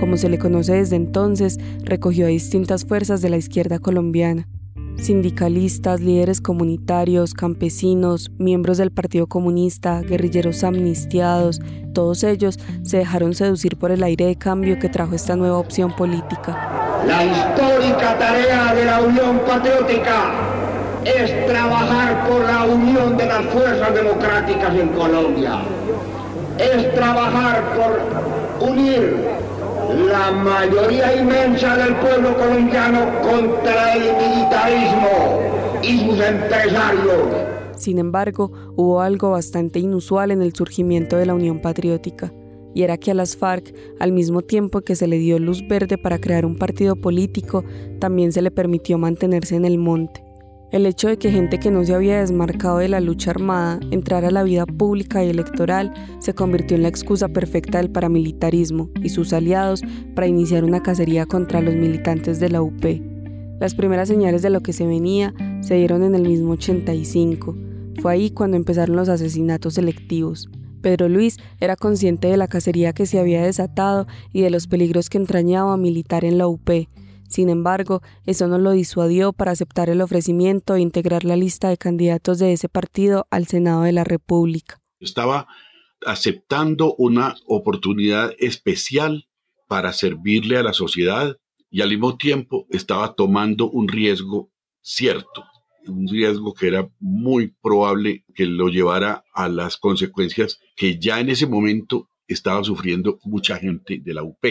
como 0.00 0.16
se 0.16 0.30
le 0.30 0.38
conoce 0.38 0.72
desde 0.72 0.96
entonces, 0.96 1.58
recogió 1.84 2.24
a 2.24 2.30
distintas 2.30 2.86
fuerzas 2.86 3.20
de 3.20 3.28
la 3.28 3.36
izquierda 3.36 3.78
colombiana 3.78 4.48
sindicalistas, 4.98 6.00
líderes 6.00 6.40
comunitarios, 6.40 7.34
campesinos, 7.34 8.30
miembros 8.38 8.78
del 8.78 8.90
Partido 8.90 9.26
Comunista, 9.26 10.00
guerrilleros 10.00 10.64
amnistiados, 10.64 11.60
todos 11.94 12.24
ellos 12.24 12.58
se 12.82 12.98
dejaron 12.98 13.34
seducir 13.34 13.76
por 13.76 13.90
el 13.90 14.02
aire 14.02 14.26
de 14.26 14.36
cambio 14.36 14.78
que 14.78 14.88
trajo 14.88 15.14
esta 15.14 15.36
nueva 15.36 15.58
opción 15.58 15.94
política. 15.94 17.02
La 17.06 17.24
histórica 17.24 18.18
tarea 18.18 18.74
de 18.74 18.84
la 18.84 19.00
Unión 19.00 19.40
Patriótica 19.46 20.32
es 21.04 21.46
trabajar 21.46 22.28
por 22.28 22.44
la 22.44 22.64
unión 22.64 23.16
de 23.16 23.26
las 23.26 23.44
fuerzas 23.46 23.94
democráticas 23.94 24.74
en 24.74 24.88
Colombia. 24.88 25.62
Es 26.58 26.94
trabajar 26.94 27.62
por 27.76 28.68
unir 28.68 29.16
la 29.94 30.32
mayoría 30.32 31.20
inmensa 31.20 31.76
del 31.76 31.94
pueblo 31.96 32.36
colombiano 32.36 33.20
contra 33.22 33.94
el 33.94 34.16
militarismo 34.16 35.40
y 35.82 35.98
sus 36.00 36.20
empresarios. 36.20 37.56
Sin 37.76 37.98
embargo, 37.98 38.50
hubo 38.76 39.00
algo 39.00 39.30
bastante 39.30 39.78
inusual 39.78 40.30
en 40.30 40.42
el 40.42 40.54
surgimiento 40.54 41.16
de 41.16 41.26
la 41.26 41.34
Unión 41.34 41.60
Patriótica, 41.60 42.32
y 42.74 42.82
era 42.82 42.96
que 42.96 43.10
a 43.10 43.14
las 43.14 43.36
FARC, 43.36 43.74
al 44.00 44.12
mismo 44.12 44.42
tiempo 44.42 44.80
que 44.80 44.96
se 44.96 45.06
le 45.06 45.18
dio 45.18 45.38
luz 45.38 45.66
verde 45.68 45.96
para 45.98 46.18
crear 46.18 46.44
un 46.44 46.56
partido 46.56 46.96
político, 46.96 47.64
también 48.00 48.32
se 48.32 48.42
le 48.42 48.50
permitió 48.50 48.98
mantenerse 48.98 49.56
en 49.56 49.64
el 49.64 49.78
monte. 49.78 50.25
El 50.72 50.84
hecho 50.84 51.06
de 51.06 51.16
que 51.16 51.30
gente 51.30 51.60
que 51.60 51.70
no 51.70 51.84
se 51.84 51.94
había 51.94 52.20
desmarcado 52.20 52.78
de 52.78 52.88
la 52.88 53.00
lucha 53.00 53.30
armada 53.30 53.78
entrara 53.92 54.28
a 54.28 54.32
la 54.32 54.42
vida 54.42 54.66
pública 54.66 55.24
y 55.24 55.30
electoral 55.30 55.94
se 56.18 56.34
convirtió 56.34 56.76
en 56.76 56.82
la 56.82 56.88
excusa 56.88 57.28
perfecta 57.28 57.78
del 57.78 57.90
paramilitarismo 57.90 58.90
y 59.00 59.10
sus 59.10 59.32
aliados 59.32 59.82
para 60.16 60.26
iniciar 60.26 60.64
una 60.64 60.82
cacería 60.82 61.24
contra 61.24 61.60
los 61.60 61.74
militantes 61.76 62.40
de 62.40 62.48
la 62.48 62.62
UP. 62.62 62.84
Las 63.60 63.74
primeras 63.76 64.08
señales 64.08 64.42
de 64.42 64.50
lo 64.50 64.60
que 64.60 64.72
se 64.72 64.86
venía 64.86 65.34
se 65.60 65.76
dieron 65.76 66.02
en 66.02 66.16
el 66.16 66.22
mismo 66.22 66.52
85. 66.52 67.56
Fue 68.02 68.12
ahí 68.12 68.30
cuando 68.30 68.56
empezaron 68.56 68.96
los 68.96 69.08
asesinatos 69.08 69.74
selectivos. 69.74 70.50
Pedro 70.82 71.08
Luis 71.08 71.38
era 71.60 71.76
consciente 71.76 72.28
de 72.28 72.36
la 72.36 72.48
cacería 72.48 72.92
que 72.92 73.06
se 73.06 73.20
había 73.20 73.42
desatado 73.42 74.06
y 74.32 74.42
de 74.42 74.50
los 74.50 74.66
peligros 74.66 75.10
que 75.10 75.18
entrañaba 75.18 75.76
militar 75.76 76.24
en 76.24 76.38
la 76.38 76.48
UP, 76.48 76.68
sin 77.28 77.48
embargo, 77.48 78.02
eso 78.24 78.46
no 78.48 78.58
lo 78.58 78.72
disuadió 78.72 79.32
para 79.32 79.52
aceptar 79.52 79.88
el 79.88 80.00
ofrecimiento 80.00 80.74
e 80.74 80.80
integrar 80.80 81.24
la 81.24 81.36
lista 81.36 81.68
de 81.68 81.76
candidatos 81.76 82.38
de 82.38 82.52
ese 82.52 82.68
partido 82.68 83.26
al 83.30 83.46
Senado 83.46 83.82
de 83.82 83.92
la 83.92 84.04
República. 84.04 84.80
Estaba 85.00 85.46
aceptando 86.04 86.94
una 86.96 87.36
oportunidad 87.46 88.32
especial 88.38 89.28
para 89.68 89.92
servirle 89.92 90.56
a 90.56 90.62
la 90.62 90.72
sociedad 90.72 91.36
y 91.70 91.82
al 91.82 91.90
mismo 91.90 92.16
tiempo 92.16 92.66
estaba 92.70 93.14
tomando 93.14 93.68
un 93.68 93.88
riesgo 93.88 94.50
cierto, 94.80 95.44
un 95.86 96.06
riesgo 96.08 96.54
que 96.54 96.68
era 96.68 96.88
muy 97.00 97.54
probable 97.62 98.24
que 98.34 98.46
lo 98.46 98.68
llevara 98.68 99.24
a 99.34 99.48
las 99.48 99.76
consecuencias 99.76 100.60
que 100.76 100.98
ya 100.98 101.20
en 101.20 101.30
ese 101.30 101.46
momento 101.46 102.08
estaba 102.28 102.62
sufriendo 102.64 103.18
mucha 103.24 103.56
gente 103.56 104.00
de 104.02 104.14
la 104.14 104.22
UP. 104.22 104.44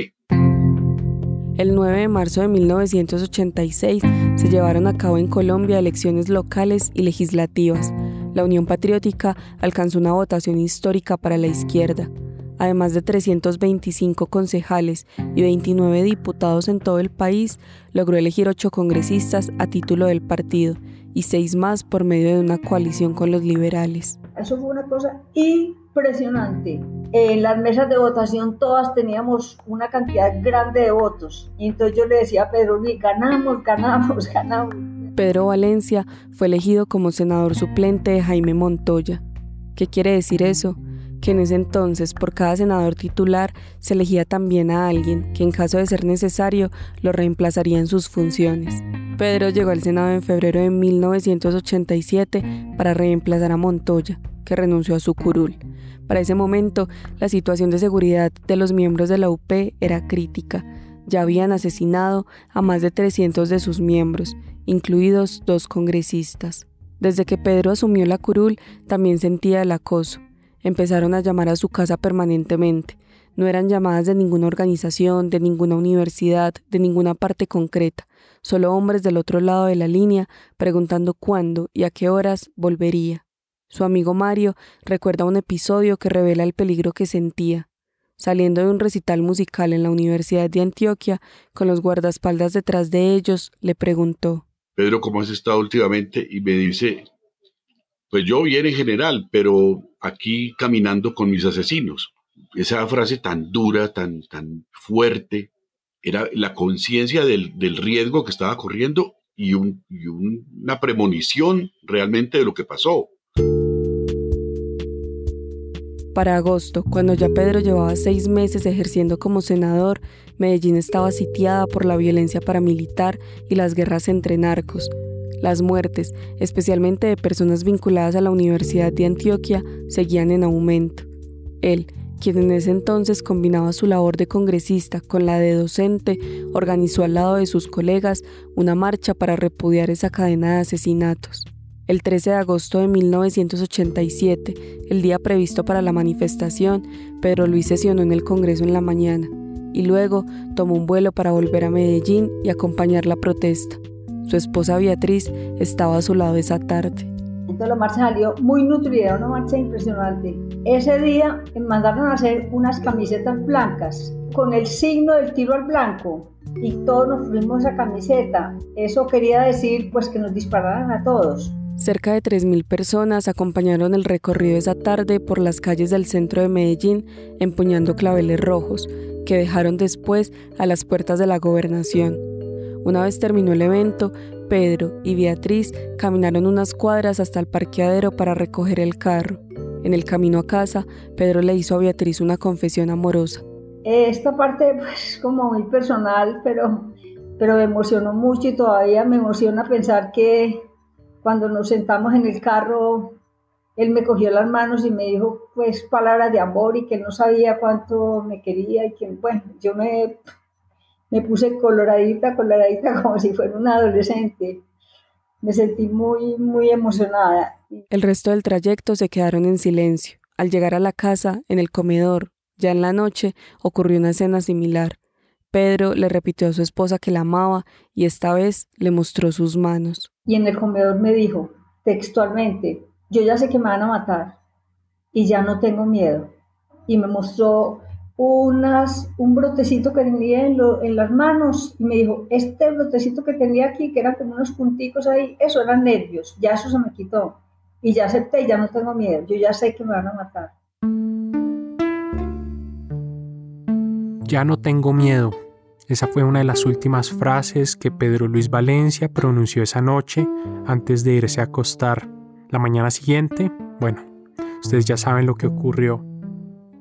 El 1.57 1.73
9 1.73 2.01
de 2.01 2.07
marzo 2.09 2.41
de 2.41 2.49
1986 2.49 4.03
se 4.35 4.49
llevaron 4.49 4.87
a 4.87 4.97
cabo 4.97 5.17
en 5.17 5.27
Colombia 5.27 5.79
elecciones 5.79 6.27
locales 6.27 6.91
y 6.93 7.03
legislativas. 7.03 7.93
La 8.33 8.43
Unión 8.43 8.65
Patriótica 8.65 9.37
alcanzó 9.61 9.99
una 9.99 10.11
votación 10.11 10.59
histórica 10.59 11.15
para 11.15 11.37
la 11.37 11.47
izquierda. 11.47 12.09
además 12.57 12.93
de 12.93 13.01
325 13.01 14.27
concejales 14.27 15.07
y 15.35 15.41
29 15.41 16.03
diputados 16.03 16.69
en 16.69 16.79
todo 16.79 16.99
el 16.99 17.09
país, 17.09 17.59
logró 17.91 18.15
elegir 18.17 18.47
ocho 18.47 18.71
congresistas 18.71 19.51
a 19.59 19.67
título 19.67 20.05
del 20.05 20.21
partido 20.21 20.75
y 21.13 21.23
seis 21.23 21.55
más 21.55 21.83
por 21.83 22.03
medio 22.05 22.29
de 22.29 22.39
una 22.39 22.57
coalición 22.57 23.13
con 23.13 23.31
los 23.31 23.43
liberales. 23.43 24.19
Eso 24.37 24.57
fue 24.57 24.69
una 24.69 24.83
cosa 24.83 25.21
impresionante. 25.33 26.81
En 27.17 27.43
las 27.43 27.57
mesas 27.57 27.87
de 27.87 27.97
votación 27.97 28.59
todas 28.59 28.93
teníamos 28.93 29.57
una 29.65 29.87
cantidad 29.87 30.33
grande 30.41 30.81
de 30.81 30.91
votos. 30.91 31.49
Y 31.57 31.69
entonces 31.69 31.97
yo 31.97 32.05
le 32.07 32.17
decía 32.17 32.43
a 32.43 32.51
Pedro, 32.51 32.81
ganamos, 32.99 33.63
ganamos, 33.63 34.27
ganamos. 34.33 34.75
Pedro 35.15 35.45
Valencia 35.45 36.05
fue 36.33 36.47
elegido 36.47 36.85
como 36.87 37.13
senador 37.13 37.55
suplente 37.55 38.11
de 38.11 38.21
Jaime 38.21 38.53
Montoya. 38.53 39.23
¿Qué 39.75 39.87
quiere 39.87 40.11
decir 40.11 40.43
eso? 40.43 40.75
Que 41.25 41.31
en 41.31 41.39
ese 41.39 41.55
entonces 41.55 42.13
por 42.13 42.35
cada 42.35 42.55
senador 42.55 42.93
titular 42.93 43.51
se 43.79 43.95
elegía 43.95 44.25
también 44.25 44.69
a 44.69 44.87
alguien 44.87 45.33
que 45.33 45.41
en 45.41 45.49
caso 45.49 45.79
de 45.79 45.87
ser 45.87 46.05
necesario 46.05 46.69
lo 47.01 47.13
reemplazaría 47.13 47.79
en 47.79 47.87
sus 47.87 48.09
funciones. 48.09 48.83
Pedro 49.17 49.49
llegó 49.49 49.71
al 49.71 49.81
Senado 49.81 50.11
en 50.11 50.21
febrero 50.21 50.61
de 50.61 50.69
1987 50.69 52.75
para 52.77 52.93
reemplazar 52.93 53.51
a 53.51 53.57
Montoya, 53.57 54.19
que 54.45 54.55
renunció 54.55 54.93
a 54.93 54.99
su 54.99 55.15
curul. 55.15 55.57
Para 56.05 56.19
ese 56.19 56.35
momento, 56.35 56.89
la 57.17 57.27
situación 57.27 57.71
de 57.71 57.79
seguridad 57.79 58.31
de 58.45 58.55
los 58.55 58.71
miembros 58.71 59.09
de 59.09 59.17
la 59.17 59.31
UP 59.31 59.51
era 59.79 60.05
crítica. 60.05 60.63
Ya 61.07 61.23
habían 61.23 61.51
asesinado 61.51 62.27
a 62.51 62.61
más 62.61 62.83
de 62.83 62.91
300 62.91 63.49
de 63.49 63.57
sus 63.57 63.79
miembros, 63.79 64.37
incluidos 64.67 65.41
dos 65.43 65.67
congresistas. 65.67 66.67
Desde 66.99 67.25
que 67.25 67.39
Pedro 67.39 67.71
asumió 67.71 68.05
la 68.05 68.19
curul, 68.19 68.59
también 68.85 69.17
sentía 69.17 69.63
el 69.63 69.71
acoso. 69.71 70.19
Empezaron 70.65 71.13
a 71.13 71.21
llamar 71.21 71.47
a 71.47 71.55
su 71.55 71.69
casa 71.69 71.95
permanentemente. 71.95 72.97
No 73.37 73.47
eran 73.47 73.69
llamadas 73.69 74.05
de 74.05 74.15
ninguna 74.15 74.47
organización, 74.47 75.29
de 75.29 75.39
ninguna 75.39 75.77
universidad, 75.77 76.53
de 76.69 76.79
ninguna 76.79 77.15
parte 77.15 77.47
concreta 77.47 78.05
solo 78.45 78.73
hombres 78.73 79.01
del 79.01 79.17
otro 79.17 79.39
lado 79.39 79.65
de 79.65 79.75
la 79.75 79.87
línea 79.87 80.29
preguntando 80.55 81.15
cuándo 81.15 81.71
y 81.73 81.81
a 81.81 81.89
qué 81.89 82.09
horas 82.09 82.51
volvería. 82.55 83.25
Su 83.69 83.83
amigo 83.83 84.13
Mario 84.13 84.53
recuerda 84.85 85.25
un 85.25 85.35
episodio 85.35 85.97
que 85.97 86.09
revela 86.09 86.43
el 86.43 86.53
peligro 86.53 86.91
que 86.91 87.07
sentía. 87.07 87.69
Saliendo 88.17 88.61
de 88.61 88.69
un 88.69 88.79
recital 88.79 89.23
musical 89.23 89.73
en 89.73 89.81
la 89.81 89.89
Universidad 89.89 90.47
de 90.47 90.61
Antioquia, 90.61 91.19
con 91.55 91.67
los 91.67 91.81
guardaespaldas 91.81 92.53
detrás 92.53 92.91
de 92.91 93.15
ellos, 93.15 93.51
le 93.61 93.73
preguntó 93.73 94.45
Pedro, 94.75 95.01
¿cómo 95.01 95.21
has 95.21 95.31
estado 95.31 95.57
últimamente? 95.57 96.25
Y 96.29 96.41
me 96.41 96.51
dice, 96.51 97.05
pues 98.15 98.23
yo 98.23 98.43
bien 98.43 98.65
en 98.65 98.73
general, 98.73 99.27
pero 99.29 99.83
aquí 99.99 100.53
caminando 100.57 101.13
con 101.13 101.29
mis 101.29 101.43
asesinos. 101.43 102.13
Esa 102.53 102.87
frase 102.87 103.17
tan 103.17 103.51
dura, 103.51 103.91
tan, 103.91 104.21
tan 104.29 104.65
fuerte, 104.71 105.51
era 106.01 106.29
la 106.31 106.53
conciencia 106.53 107.25
del, 107.25 107.51
riesgo 107.75 108.23
que 108.23 108.31
estaba 108.31 108.55
corriendo 108.55 109.15
y, 109.35 109.53
una 109.53 110.79
premonición 110.79 111.71
realmente 111.83 112.37
de 112.37 112.45
lo 112.45 112.53
que 112.53 112.63
pasó. 112.63 113.09
Para 116.13 116.37
agosto, 116.37 116.85
cuando 116.89 117.15
ya 117.15 117.27
Pedro 117.27 117.59
llevaba 117.59 117.97
seis 117.97 118.29
meses 118.29 118.65
ejerciendo 118.65 119.19
como 119.19 119.41
senador, 119.41 119.99
Medellín 120.37 120.77
estaba 120.77 121.11
sitiada 121.11 121.67
por 121.67 121.83
la 121.83 121.97
violencia 121.97 122.39
paramilitar 122.39 123.19
y 123.49 123.55
las 123.55 123.75
guerras 123.75 124.07
entre 124.07 124.37
narcos. 124.37 124.89
Las 125.45 125.61
muertes, 125.61 126.11
especialmente 126.39 127.05
de 127.05 127.17
personas 127.17 127.63
vinculadas 127.63 128.15
a 128.15 128.21
la 128.21 128.31
Universidad 128.31 128.91
de 128.91 129.05
Antioquia, 129.05 129.63
seguían 129.89 130.31
en 130.31 130.43
aumento. 130.43 131.03
Él, 131.61 131.85
quien 132.19 132.39
en 132.39 132.49
ese 132.49 132.71
entonces 132.71 133.21
combinaba 133.21 133.71
su 133.71 133.85
labor 133.85 134.17
de 134.17 134.25
congresista 134.25 135.01
con 135.01 135.27
la 135.27 135.37
de 135.37 135.53
docente, 135.53 136.17
organizó 136.51 137.03
al 137.03 137.13
lado 137.13 137.35
de 137.35 137.45
sus 137.45 137.67
colegas 137.67 138.23
una 138.55 138.73
marcha 138.73 139.13
para 139.13 139.35
repudiar 139.35 139.91
esa 139.91 140.09
cadena 140.09 140.55
de 140.55 140.61
asesinatos. 140.61 141.45
El 141.85 142.01
13 142.01 142.31
de 142.31 142.35
agosto 142.37 142.79
de 142.79 142.87
1987, 142.87 144.55
el 144.89 145.03
día 145.03 145.19
previsto 145.19 145.63
para 145.63 145.83
la 145.83 145.91
manifestación, 145.91 146.87
Pedro 147.21 147.45
Luis 147.45 147.67
sesionó 147.67 148.01
en 148.01 148.11
el 148.11 148.23
Congreso 148.23 148.63
en 148.63 148.73
la 148.73 148.81
mañana 148.81 149.29
y 149.75 149.83
luego 149.83 150.25
tomó 150.55 150.73
un 150.73 150.87
vuelo 150.87 151.11
para 151.11 151.33
volver 151.33 151.65
a 151.65 151.69
Medellín 151.69 152.31
y 152.43 152.49
acompañar 152.49 153.05
la 153.05 153.15
protesta. 153.15 153.77
Su 154.27 154.37
esposa 154.37 154.77
Beatriz 154.77 155.31
estaba 155.59 155.97
a 155.97 156.01
su 156.01 156.15
lado 156.15 156.35
esa 156.35 156.59
tarde. 156.59 157.15
Entonces 157.41 157.67
la 157.67 157.75
marcha 157.75 157.95
salió 157.95 158.33
muy 158.41 158.63
nutrida, 158.63 159.17
una 159.17 159.27
marcha 159.27 159.57
impresionante. 159.57 160.35
Ese 160.65 160.99
día 160.99 161.43
me 161.53 161.61
mandaron 161.61 162.07
a 162.07 162.13
hacer 162.13 162.49
unas 162.51 162.79
camisetas 162.79 163.45
blancas 163.45 164.13
con 164.33 164.53
el 164.53 164.65
signo 164.65 165.13
del 165.13 165.33
tiro 165.33 165.53
al 165.53 165.63
blanco 165.63 166.31
y 166.55 166.71
todos 166.85 167.07
nos 167.07 167.27
fuimos 167.27 167.59
esa 167.63 167.75
camiseta. 167.75 168.57
Eso 168.75 169.05
quería 169.07 169.41
decir 169.41 169.89
pues 169.91 170.09
que 170.09 170.19
nos 170.19 170.33
dispararan 170.33 170.91
a 170.91 171.03
todos. 171.03 171.53
Cerca 171.77 172.13
de 172.13 172.23
3.000 172.23 172.65
personas 172.65 173.27
acompañaron 173.27 173.93
el 173.93 174.05
recorrido 174.05 174.57
esa 174.57 174.75
tarde 174.75 175.19
por 175.19 175.39
las 175.39 175.61
calles 175.61 175.89
del 175.89 176.05
centro 176.05 176.41
de 176.41 176.49
Medellín 176.49 177.05
empuñando 177.39 177.95
claveles 177.95 178.39
rojos 178.39 178.87
que 179.25 179.37
dejaron 179.37 179.77
después 179.77 180.31
a 180.57 180.65
las 180.65 180.85
puertas 180.85 181.19
de 181.19 181.27
la 181.27 181.37
gobernación. 181.37 182.34
Una 182.85 183.01
vez 183.01 183.19
terminó 183.19 183.51
el 183.51 183.63
evento, 183.63 184.11
Pedro 184.47 184.99
y 185.03 185.15
Beatriz 185.15 185.73
caminaron 185.97 186.45
unas 186.45 186.75
cuadras 186.75 187.19
hasta 187.19 187.39
el 187.39 187.47
parqueadero 187.47 188.11
para 188.11 188.35
recoger 188.35 188.79
el 188.79 188.99
carro. 188.99 189.39
En 189.83 189.95
el 189.95 190.05
camino 190.05 190.37
a 190.37 190.45
casa, 190.45 190.85
Pedro 191.17 191.41
le 191.41 191.55
hizo 191.55 191.73
a 191.73 191.79
Beatriz 191.79 192.21
una 192.21 192.37
confesión 192.37 192.91
amorosa. 192.91 193.41
Esta 193.83 194.37
parte 194.37 194.75
pues, 194.77 195.15
es 195.15 195.19
como 195.19 195.51
muy 195.51 195.63
personal, 195.63 196.41
pero, 196.43 196.93
pero 197.39 197.55
me 197.55 197.63
emocionó 197.63 198.13
mucho 198.13 198.49
y 198.49 198.55
todavía 198.55 199.03
me 199.03 199.15
emociona 199.15 199.63
pensar 199.63 200.11
que 200.11 200.61
cuando 201.23 201.49
nos 201.49 201.69
sentamos 201.69 202.13
en 202.13 202.27
el 202.27 202.39
carro, 202.39 203.13
él 203.77 203.89
me 203.89 204.03
cogió 204.03 204.29
las 204.29 204.47
manos 204.47 204.85
y 204.85 204.91
me 204.91 205.05
dijo 205.05 205.49
pues 205.55 205.81
palabras 205.89 206.31
de 206.31 206.39
amor 206.39 206.77
y 206.77 206.85
que 206.85 206.97
no 206.97 207.09
sabía 207.09 207.57
cuánto 207.57 208.21
me 208.21 208.43
quería 208.43 208.85
y 208.85 208.93
que 208.93 209.09
bueno, 209.09 209.41
yo 209.59 209.73
me 209.73 210.19
me 211.15 211.21
puse 211.21 211.57
coloradita, 211.57 212.35
coloradita 212.35 213.01
como 213.01 213.17
si 213.19 213.33
fuera 213.33 213.57
una 213.57 213.75
adolescente. 213.75 214.61
Me 215.41 215.53
sentí 215.53 215.87
muy, 215.87 216.37
muy 216.37 216.69
emocionada. 216.69 217.55
El 217.89 218.01
resto 218.01 218.31
del 218.31 218.43
trayecto 218.43 218.97
se 218.97 219.07
quedaron 219.07 219.45
en 219.45 219.57
silencio. 219.57 220.19
Al 220.37 220.49
llegar 220.49 220.73
a 220.73 220.79
la 220.79 220.91
casa, 220.91 221.41
en 221.47 221.59
el 221.59 221.71
comedor, 221.71 222.31
ya 222.57 222.71
en 222.71 222.81
la 222.81 222.91
noche, 222.91 223.33
ocurrió 223.63 223.97
una 223.99 224.09
escena 224.09 224.41
similar. 224.41 224.97
Pedro 225.51 225.93
le 225.93 226.09
repitió 226.09 226.49
a 226.49 226.53
su 226.53 226.61
esposa 226.61 226.99
que 226.99 227.11
la 227.11 227.21
amaba 227.21 227.65
y 227.93 228.03
esta 228.03 228.33
vez 228.33 228.67
le 228.75 228.91
mostró 228.91 229.31
sus 229.31 229.55
manos. 229.55 230.11
Y 230.25 230.35
en 230.35 230.47
el 230.47 230.59
comedor 230.59 230.99
me 230.99 231.13
dijo, 231.13 231.51
textualmente, 231.85 232.85
yo 233.09 233.21
ya 233.21 233.37
sé 233.37 233.47
que 233.47 233.57
me 233.57 233.69
van 233.69 233.83
a 233.83 233.87
matar 233.87 234.39
y 235.13 235.27
ya 235.27 235.41
no 235.43 235.61
tengo 235.61 235.85
miedo. 235.85 236.29
Y 236.87 236.97
me 236.97 237.07
mostró 237.07 237.84
unas, 238.17 239.09
un 239.17 239.35
brotecito 239.35 239.91
que 239.91 240.03
tenía 240.03 240.47
en, 240.47 240.57
en, 240.83 240.95
las 240.95 241.11
manos 241.11 241.75
y 241.79 241.83
me 241.83 241.95
dijo, 241.95 242.27
este 242.29 242.71
brotecito 242.71 243.23
que 243.23 243.33
tenía 243.33 243.67
aquí, 243.67 243.91
que 243.91 243.99
eran 243.99 244.15
como 244.15 244.35
unos 244.35 244.51
punticos 244.51 245.05
ahí, 245.07 245.35
eso 245.39 245.61
eran 245.61 245.83
nervios, 245.83 246.37
ya 246.39 246.51
eso 246.51 246.69
se 246.69 246.79
me 246.79 246.91
quitó. 246.93 247.37
Y 247.81 247.93
ya 247.93 248.05
acepté, 248.05 248.47
ya 248.47 248.57
no 248.57 248.69
tengo 248.69 248.93
miedo, 248.93 249.25
yo 249.27 249.35
ya 249.35 249.53
sé 249.53 249.75
que 249.75 249.83
me 249.83 249.91
van 249.91 250.07
a 250.07 250.13
matar. 250.13 250.51
Ya 254.27 254.43
no 254.43 254.57
tengo 254.57 254.91
miedo. 254.91 255.31
Esa 255.87 256.07
fue 256.07 256.23
una 256.23 256.39
de 256.39 256.45
las 256.45 256.65
últimas 256.65 257.11
frases 257.11 257.75
que 257.75 257.91
Pedro 257.91 258.27
Luis 258.27 258.49
Valencia 258.49 259.07
pronunció 259.07 259.61
esa 259.61 259.81
noche 259.81 260.27
antes 260.65 261.03
de 261.03 261.13
irse 261.13 261.41
a 261.41 261.45
acostar. 261.45 262.09
La 262.49 262.57
mañana 262.57 262.89
siguiente, 262.89 263.51
bueno, 263.79 264.01
ustedes 264.63 264.85
ya 264.85 264.97
saben 264.97 265.27
lo 265.27 265.35
que 265.35 265.45
ocurrió. 265.45 266.03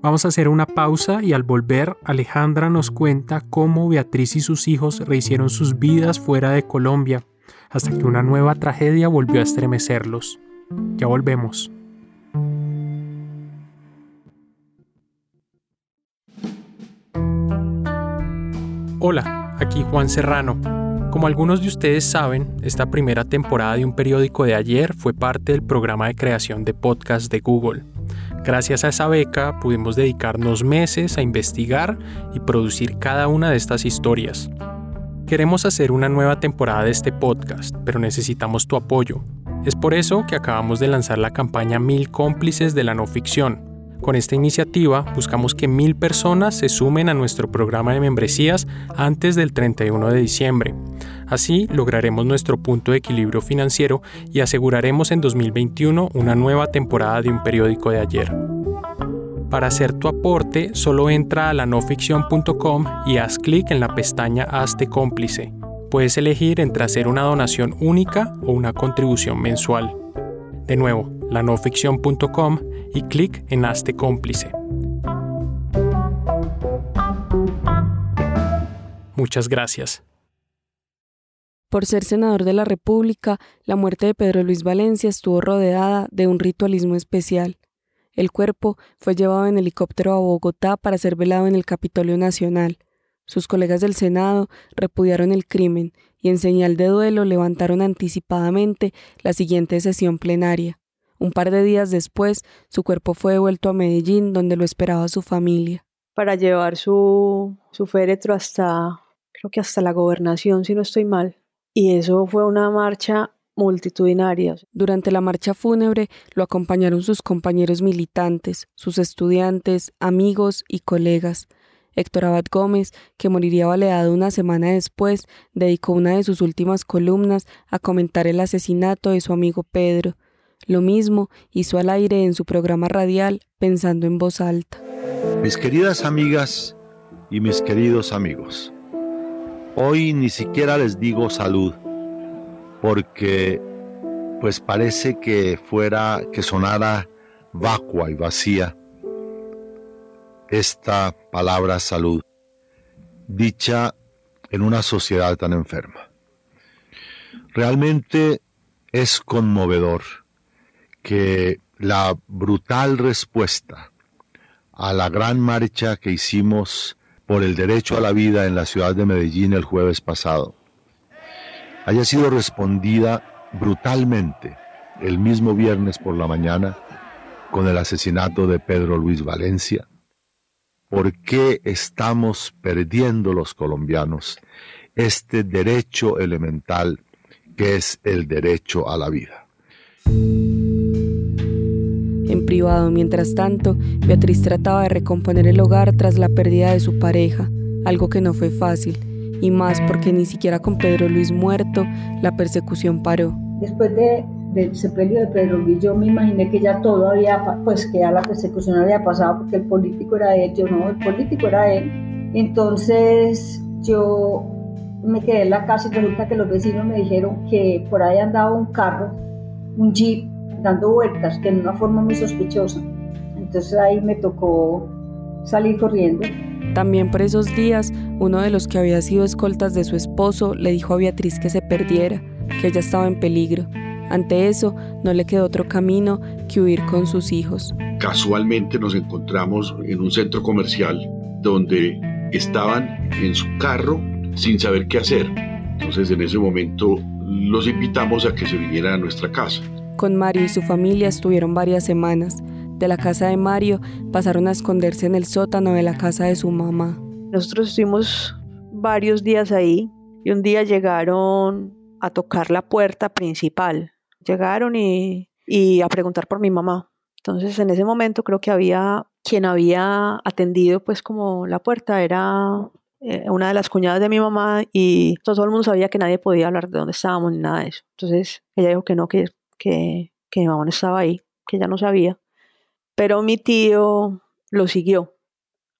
Vamos 0.04 0.26
a 0.26 0.28
hacer 0.28 0.48
una 0.48 0.66
pausa 0.66 1.22
y 1.22 1.32
al 1.32 1.44
volver 1.44 1.96
Alejandra 2.04 2.68
nos 2.68 2.90
cuenta 2.90 3.40
cómo 3.40 3.88
Beatriz 3.88 4.36
y 4.36 4.40
sus 4.40 4.68
hijos 4.68 5.00
rehicieron 5.00 5.48
sus 5.48 5.78
vidas 5.78 6.20
fuera 6.20 6.50
de 6.50 6.62
Colombia 6.62 7.24
hasta 7.70 7.90
que 7.90 8.04
una 8.04 8.22
nueva 8.22 8.54
tragedia 8.54 9.08
volvió 9.08 9.40
a 9.40 9.44
estremecerlos. 9.44 10.38
Ya 10.98 11.06
volvemos. 11.06 11.70
Hola, 18.98 19.56
aquí 19.58 19.86
Juan 19.90 20.10
Serrano. 20.10 20.60
Como 21.12 21.26
algunos 21.28 21.62
de 21.62 21.68
ustedes 21.68 22.04
saben, 22.04 22.54
esta 22.60 22.90
primera 22.90 23.24
temporada 23.24 23.76
de 23.76 23.86
un 23.86 23.96
periódico 23.96 24.44
de 24.44 24.54
ayer 24.54 24.92
fue 24.92 25.14
parte 25.14 25.52
del 25.52 25.62
programa 25.62 26.08
de 26.08 26.14
creación 26.14 26.66
de 26.66 26.74
podcast 26.74 27.32
de 27.32 27.40
Google. 27.40 27.93
Gracias 28.44 28.84
a 28.84 28.88
esa 28.88 29.08
beca 29.08 29.58
pudimos 29.58 29.96
dedicarnos 29.96 30.64
meses 30.64 31.16
a 31.16 31.22
investigar 31.22 31.98
y 32.34 32.40
producir 32.40 32.98
cada 32.98 33.26
una 33.26 33.50
de 33.50 33.56
estas 33.56 33.86
historias. 33.86 34.50
Queremos 35.26 35.64
hacer 35.64 35.90
una 35.90 36.10
nueva 36.10 36.40
temporada 36.40 36.84
de 36.84 36.90
este 36.90 37.10
podcast, 37.10 37.74
pero 37.86 37.98
necesitamos 37.98 38.68
tu 38.68 38.76
apoyo. 38.76 39.24
Es 39.64 39.74
por 39.74 39.94
eso 39.94 40.26
que 40.28 40.36
acabamos 40.36 40.78
de 40.78 40.88
lanzar 40.88 41.16
la 41.16 41.32
campaña 41.32 41.78
Mil 41.78 42.10
cómplices 42.10 42.74
de 42.74 42.84
la 42.84 42.94
no 42.94 43.06
ficción, 43.06 43.73
Con 44.04 44.16
esta 44.16 44.34
iniciativa 44.34 45.00
buscamos 45.14 45.54
que 45.54 45.66
mil 45.66 45.96
personas 45.96 46.54
se 46.58 46.68
sumen 46.68 47.08
a 47.08 47.14
nuestro 47.14 47.50
programa 47.50 47.94
de 47.94 48.00
membresías 48.00 48.66
antes 48.98 49.34
del 49.34 49.54
31 49.54 50.10
de 50.10 50.20
diciembre. 50.20 50.74
Así 51.26 51.68
lograremos 51.72 52.26
nuestro 52.26 52.58
punto 52.58 52.92
de 52.92 52.98
equilibrio 52.98 53.40
financiero 53.40 54.02
y 54.30 54.40
aseguraremos 54.40 55.10
en 55.10 55.22
2021 55.22 56.10
una 56.12 56.34
nueva 56.34 56.66
temporada 56.66 57.22
de 57.22 57.30
un 57.30 57.42
periódico 57.42 57.92
de 57.92 58.00
ayer. 58.00 58.30
Para 59.48 59.68
hacer 59.68 59.94
tu 59.94 60.08
aporte, 60.08 60.74
solo 60.74 61.08
entra 61.08 61.48
a 61.48 61.54
lanoficción.com 61.54 62.84
y 63.06 63.16
haz 63.16 63.38
clic 63.38 63.70
en 63.70 63.80
la 63.80 63.94
pestaña 63.94 64.44
Hazte 64.44 64.86
cómplice. 64.86 65.54
Puedes 65.90 66.18
elegir 66.18 66.60
entre 66.60 66.84
hacer 66.84 67.08
una 67.08 67.22
donación 67.22 67.74
única 67.80 68.34
o 68.42 68.52
una 68.52 68.74
contribución 68.74 69.40
mensual. 69.40 70.03
De 70.66 70.76
nuevo, 70.76 71.12
lanoficción.com 71.30 72.58
y 72.94 73.02
clic 73.02 73.44
en 73.50 73.66
Hazte 73.66 73.94
cómplice. 73.94 74.50
Muchas 79.14 79.48
gracias. 79.48 80.02
Por 81.68 81.84
ser 81.84 82.04
senador 82.04 82.44
de 82.44 82.52
la 82.54 82.64
República, 82.64 83.38
la 83.64 83.76
muerte 83.76 84.06
de 84.06 84.14
Pedro 84.14 84.42
Luis 84.42 84.62
Valencia 84.62 85.10
estuvo 85.10 85.40
rodeada 85.40 86.08
de 86.10 86.28
un 86.28 86.38
ritualismo 86.38 86.96
especial. 86.96 87.58
El 88.12 88.30
cuerpo 88.30 88.78
fue 88.98 89.14
llevado 89.14 89.46
en 89.46 89.58
helicóptero 89.58 90.12
a 90.12 90.18
Bogotá 90.18 90.76
para 90.76 90.96
ser 90.98 91.16
velado 91.16 91.46
en 91.46 91.56
el 91.56 91.66
Capitolio 91.66 92.16
Nacional. 92.16 92.78
Sus 93.26 93.48
colegas 93.48 93.80
del 93.80 93.94
Senado 93.94 94.48
repudiaron 94.76 95.32
el 95.32 95.46
crimen 95.46 95.92
y 96.24 96.30
en 96.30 96.38
señal 96.38 96.78
de 96.78 96.86
duelo 96.86 97.26
levantaron 97.26 97.82
anticipadamente 97.82 98.94
la 99.22 99.34
siguiente 99.34 99.78
sesión 99.80 100.18
plenaria. 100.18 100.80
Un 101.18 101.32
par 101.32 101.50
de 101.50 101.62
días 101.62 101.90
después, 101.90 102.40
su 102.70 102.82
cuerpo 102.82 103.12
fue 103.12 103.34
devuelto 103.34 103.68
a 103.68 103.74
Medellín, 103.74 104.32
donde 104.32 104.56
lo 104.56 104.64
esperaba 104.64 105.06
su 105.08 105.20
familia. 105.20 105.84
Para 106.14 106.34
llevar 106.34 106.78
su, 106.78 107.58
su 107.72 107.84
féretro 107.84 108.32
hasta, 108.32 109.02
creo 109.32 109.50
que 109.50 109.60
hasta 109.60 109.82
la 109.82 109.92
gobernación, 109.92 110.64
si 110.64 110.74
no 110.74 110.80
estoy 110.80 111.04
mal. 111.04 111.36
Y 111.74 111.94
eso 111.98 112.26
fue 112.26 112.46
una 112.46 112.70
marcha 112.70 113.32
multitudinaria. 113.54 114.56
Durante 114.72 115.12
la 115.12 115.20
marcha 115.20 115.52
fúnebre 115.52 116.08
lo 116.32 116.42
acompañaron 116.42 117.02
sus 117.02 117.20
compañeros 117.20 117.82
militantes, 117.82 118.66
sus 118.74 118.96
estudiantes, 118.96 119.92
amigos 120.00 120.64
y 120.68 120.80
colegas. 120.80 121.48
Héctor 121.96 122.26
Abad 122.26 122.44
Gómez, 122.50 122.92
que 123.16 123.28
moriría 123.28 123.66
baleado 123.66 124.12
una 124.12 124.30
semana 124.30 124.70
después, 124.70 125.26
dedicó 125.52 125.92
una 125.92 126.16
de 126.16 126.24
sus 126.24 126.40
últimas 126.40 126.84
columnas 126.84 127.46
a 127.68 127.78
comentar 127.78 128.26
el 128.26 128.40
asesinato 128.40 129.10
de 129.10 129.20
su 129.20 129.32
amigo 129.32 129.62
Pedro. 129.62 130.16
Lo 130.66 130.80
mismo 130.80 131.30
hizo 131.50 131.78
al 131.78 131.90
aire 131.90 132.24
en 132.24 132.34
su 132.34 132.44
programa 132.44 132.88
radial, 132.88 133.40
pensando 133.58 134.06
en 134.06 134.18
voz 134.18 134.40
alta. 134.40 134.82
Mis 135.42 135.56
queridas 135.56 136.04
amigas 136.04 136.76
y 137.30 137.40
mis 137.40 137.60
queridos 137.60 138.12
amigos, 138.12 138.72
hoy 139.76 140.12
ni 140.12 140.30
siquiera 140.30 140.78
les 140.78 140.98
digo 140.98 141.28
salud, 141.28 141.74
porque 142.80 143.60
pues 144.40 144.60
parece 144.60 145.18
que 145.20 145.58
fuera, 145.58 146.22
que 146.32 146.42
sonara 146.42 147.08
vacua 147.52 148.10
y 148.10 148.14
vacía 148.14 148.76
esta 150.58 151.14
palabra 151.32 151.80
salud, 151.80 152.22
dicha 153.26 153.94
en 154.50 154.62
una 154.62 154.82
sociedad 154.82 155.36
tan 155.36 155.52
enferma. 155.52 156.10
Realmente 157.52 158.40
es 158.92 159.20
conmovedor 159.20 160.02
que 161.02 161.58
la 161.78 162.16
brutal 162.26 162.98
respuesta 162.98 163.90
a 164.72 164.92
la 164.92 165.08
gran 165.08 165.40
marcha 165.40 165.96
que 165.96 166.10
hicimos 166.10 166.96
por 167.26 167.42
el 167.42 167.54
derecho 167.54 167.96
a 167.96 168.00
la 168.00 168.12
vida 168.12 168.46
en 168.46 168.54
la 168.54 168.66
ciudad 168.66 168.94
de 168.94 169.06
Medellín 169.06 169.52
el 169.52 169.64
jueves 169.64 170.00
pasado 170.00 170.54
haya 171.86 172.04
sido 172.04 172.30
respondida 172.30 173.50
brutalmente 173.52 174.56
el 175.00 175.18
mismo 175.18 175.54
viernes 175.54 175.98
por 175.98 176.16
la 176.16 176.26
mañana 176.26 176.76
con 177.50 177.68
el 177.68 177.76
asesinato 177.78 178.46
de 178.46 178.58
Pedro 178.58 178.96
Luis 178.96 179.22
Valencia, 179.22 179.86
¿Por 180.94 181.12
qué 181.12 181.60
estamos 181.64 182.54
perdiendo 182.60 183.32
los 183.32 183.52
colombianos 183.52 184.38
este 184.94 185.42
derecho 185.42 186.20
elemental 186.20 187.00
que 187.56 187.74
es 187.74 187.98
el 188.04 188.28
derecho 188.28 188.88
a 188.88 188.96
la 188.96 189.10
vida? 189.10 189.48
En 190.06 191.26
privado, 192.46 192.92
mientras 192.92 193.34
tanto, 193.34 193.76
Beatriz 194.06 194.42
trataba 194.42 194.84
de 194.84 194.90
recomponer 194.90 195.48
el 195.48 195.58
hogar 195.58 195.96
tras 195.96 196.16
la 196.16 196.28
pérdida 196.28 196.72
de 196.72 196.78
su 196.78 197.00
pareja, 197.00 197.50
algo 197.84 198.08
que 198.08 198.20
no 198.20 198.32
fue 198.32 198.50
fácil, 198.50 198.96
y 199.42 199.50
más 199.50 199.80
porque 199.88 200.12
ni 200.12 200.26
siquiera 200.26 200.60
con 200.60 200.78
Pedro 200.78 201.08
Luis 201.08 201.32
muerto 201.32 201.84
la 202.22 202.36
persecución 202.36 203.02
paró. 203.02 203.36
Después 203.60 203.96
de 203.96 204.24
del 204.54 204.74
sepelio 204.74 205.20
de 205.20 205.26
Pedro 205.26 205.58
Luis, 205.58 205.82
yo 205.82 205.94
me 205.96 206.06
imaginé 206.06 206.48
que 206.48 206.60
ya 206.60 206.80
todo 206.80 207.10
había, 207.10 207.42
pues 207.64 207.86
que 207.90 207.98
ya 207.98 208.12
la 208.12 208.22
persecución 208.22 208.78
había 208.78 209.02
pasado 209.02 209.38
porque 209.38 209.56
el 209.56 209.64
político 209.64 210.16
era 210.16 210.36
él, 210.36 210.54
yo 210.54 210.66
no, 210.66 210.90
el 210.90 210.98
político 210.98 211.48
era 211.48 211.72
él. 211.72 212.30
Entonces 212.34 213.60
yo 213.82 214.44
me 215.02 215.20
quedé 215.20 215.42
en 215.42 215.50
la 215.50 215.66
casa 215.66 215.88
y 215.88 215.94
resulta 215.94 216.28
que 216.28 216.36
los 216.36 216.48
vecinos 216.48 216.86
me 216.86 216.96
dijeron 216.96 217.44
que 217.50 217.84
por 217.90 218.02
ahí 218.02 218.18
andaba 218.18 218.52
un 218.52 218.66
carro, 218.66 219.10
un 219.76 219.92
jeep, 219.92 220.28
dando 220.62 220.92
vueltas, 220.92 221.38
que 221.40 221.48
en 221.48 221.60
una 221.60 221.74
forma 221.74 222.00
muy 222.00 222.14
sospechosa. 222.14 222.80
Entonces 223.36 223.74
ahí 223.74 224.00
me 224.00 224.14
tocó 224.14 224.88
salir 225.42 225.78
corriendo. 225.78 226.26
También 226.74 227.10
por 227.10 227.22
esos 227.22 227.54
días, 227.56 227.92
uno 228.20 228.40
de 228.40 228.50
los 228.50 228.68
que 228.68 228.78
había 228.78 229.02
sido 229.02 229.24
escoltas 229.24 229.74
de 229.74 229.82
su 229.82 229.96
esposo 229.96 230.54
le 230.54 230.70
dijo 230.70 230.94
a 230.94 230.96
Beatriz 230.96 231.40
que 231.40 231.50
se 231.50 231.60
perdiera, 231.60 232.22
que 232.60 232.68
ella 232.68 232.80
estaba 232.80 233.06
en 233.06 233.18
peligro 233.18 233.66
ante 234.10 234.48
eso, 234.48 234.74
no 235.02 235.12
le 235.12 235.24
quedó 235.24 235.44
otro 235.44 235.66
camino 235.68 236.20
que 236.48 236.60
huir 236.60 236.84
con 236.86 237.06
sus 237.06 237.32
hijos. 237.32 237.74
Casualmente 237.98 238.78
nos 238.78 238.94
encontramos 238.94 239.74
en 239.84 240.00
un 240.00 240.10
centro 240.10 240.42
comercial 240.42 241.00
donde 241.40 242.00
estaban 242.32 243.10
en 243.12 243.34
su 243.34 243.46
carro 243.58 244.00
sin 244.34 244.58
saber 244.58 244.88
qué 244.88 244.98
hacer. 244.98 245.26
Entonces 245.78 246.10
en 246.10 246.22
ese 246.22 246.38
momento 246.38 246.98
los 247.20 247.66
invitamos 247.66 248.26
a 248.26 248.34
que 248.34 248.46
se 248.46 248.56
vinieran 248.56 248.94
a 248.94 248.98
nuestra 248.98 249.30
casa. 249.30 249.62
Con 249.96 250.16
Mario 250.16 250.44
y 250.44 250.48
su 250.48 250.62
familia 250.62 251.08
estuvieron 251.08 251.54
varias 251.54 251.84
semanas. 251.84 252.42
De 252.78 252.88
la 252.88 252.96
casa 252.96 253.28
de 253.28 253.36
Mario 253.36 253.80
pasaron 254.12 254.48
a 254.48 254.50
esconderse 254.50 255.06
en 255.06 255.14
el 255.14 255.24
sótano 255.24 255.72
de 255.72 255.82
la 255.82 255.96
casa 255.96 256.24
de 256.24 256.36
su 256.36 256.50
mamá. 256.50 256.98
Nosotros 257.30 257.68
estuvimos 257.68 258.34
varios 258.72 259.22
días 259.22 259.52
ahí 259.52 259.90
y 260.24 260.30
un 260.30 260.42
día 260.42 260.62
llegaron 260.62 261.74
a 262.00 262.10
tocar 262.10 262.50
la 262.50 262.62
puerta 262.62 263.08
principal 263.08 263.93
llegaron 264.24 264.74
y, 264.76 265.28
a 265.82 265.88
preguntar 265.88 266.26
por 266.26 266.40
mi 266.40 266.50
mamá. 266.50 266.90
Entonces 267.18 267.58
en 267.58 267.70
ese 267.70 267.84
momento 267.84 268.22
creo 268.22 268.40
que 268.40 268.50
había 268.50 269.06
quien 269.22 269.46
había 269.46 270.20
atendido 270.24 270.80
pues 270.80 271.02
como 271.02 271.46
la 271.46 271.58
puerta 271.58 272.02
era 272.02 272.70
eh, 273.00 273.24
una 273.30 273.48
de 273.48 273.54
las 273.54 273.70
cuñadas 273.70 274.00
de 274.00 274.10
mi 274.10 274.20
mamá 274.20 274.64
y 274.72 275.14
todo 275.24 275.44
el 275.44 275.50
mundo 275.50 275.64
sabía 275.64 275.88
que 275.88 275.98
nadie 275.98 276.18
podía 276.18 276.48
hablar 276.48 276.68
de 276.68 276.78
dónde 276.78 276.92
estábamos 276.92 277.32
ni 277.32 277.38
nada 277.38 277.60
de 277.60 277.68
eso. 277.68 277.82
Entonces 277.96 278.42
ella 278.56 278.70
dijo 278.70 278.84
que 278.84 278.94
no, 278.94 279.08
que, 279.08 279.26
que, 279.58 280.12
que 280.30 280.40
mi 280.40 280.48
mamá 280.48 280.64
no 280.64 280.70
estaba 280.70 280.98
ahí, 280.98 281.20
que 281.46 281.56
ella 281.56 281.66
no 281.66 281.78
sabía. 281.78 282.18
Pero 282.94 283.22
mi 283.22 283.38
tío 283.38 284.20
lo 284.50 284.68
siguió, 284.68 285.16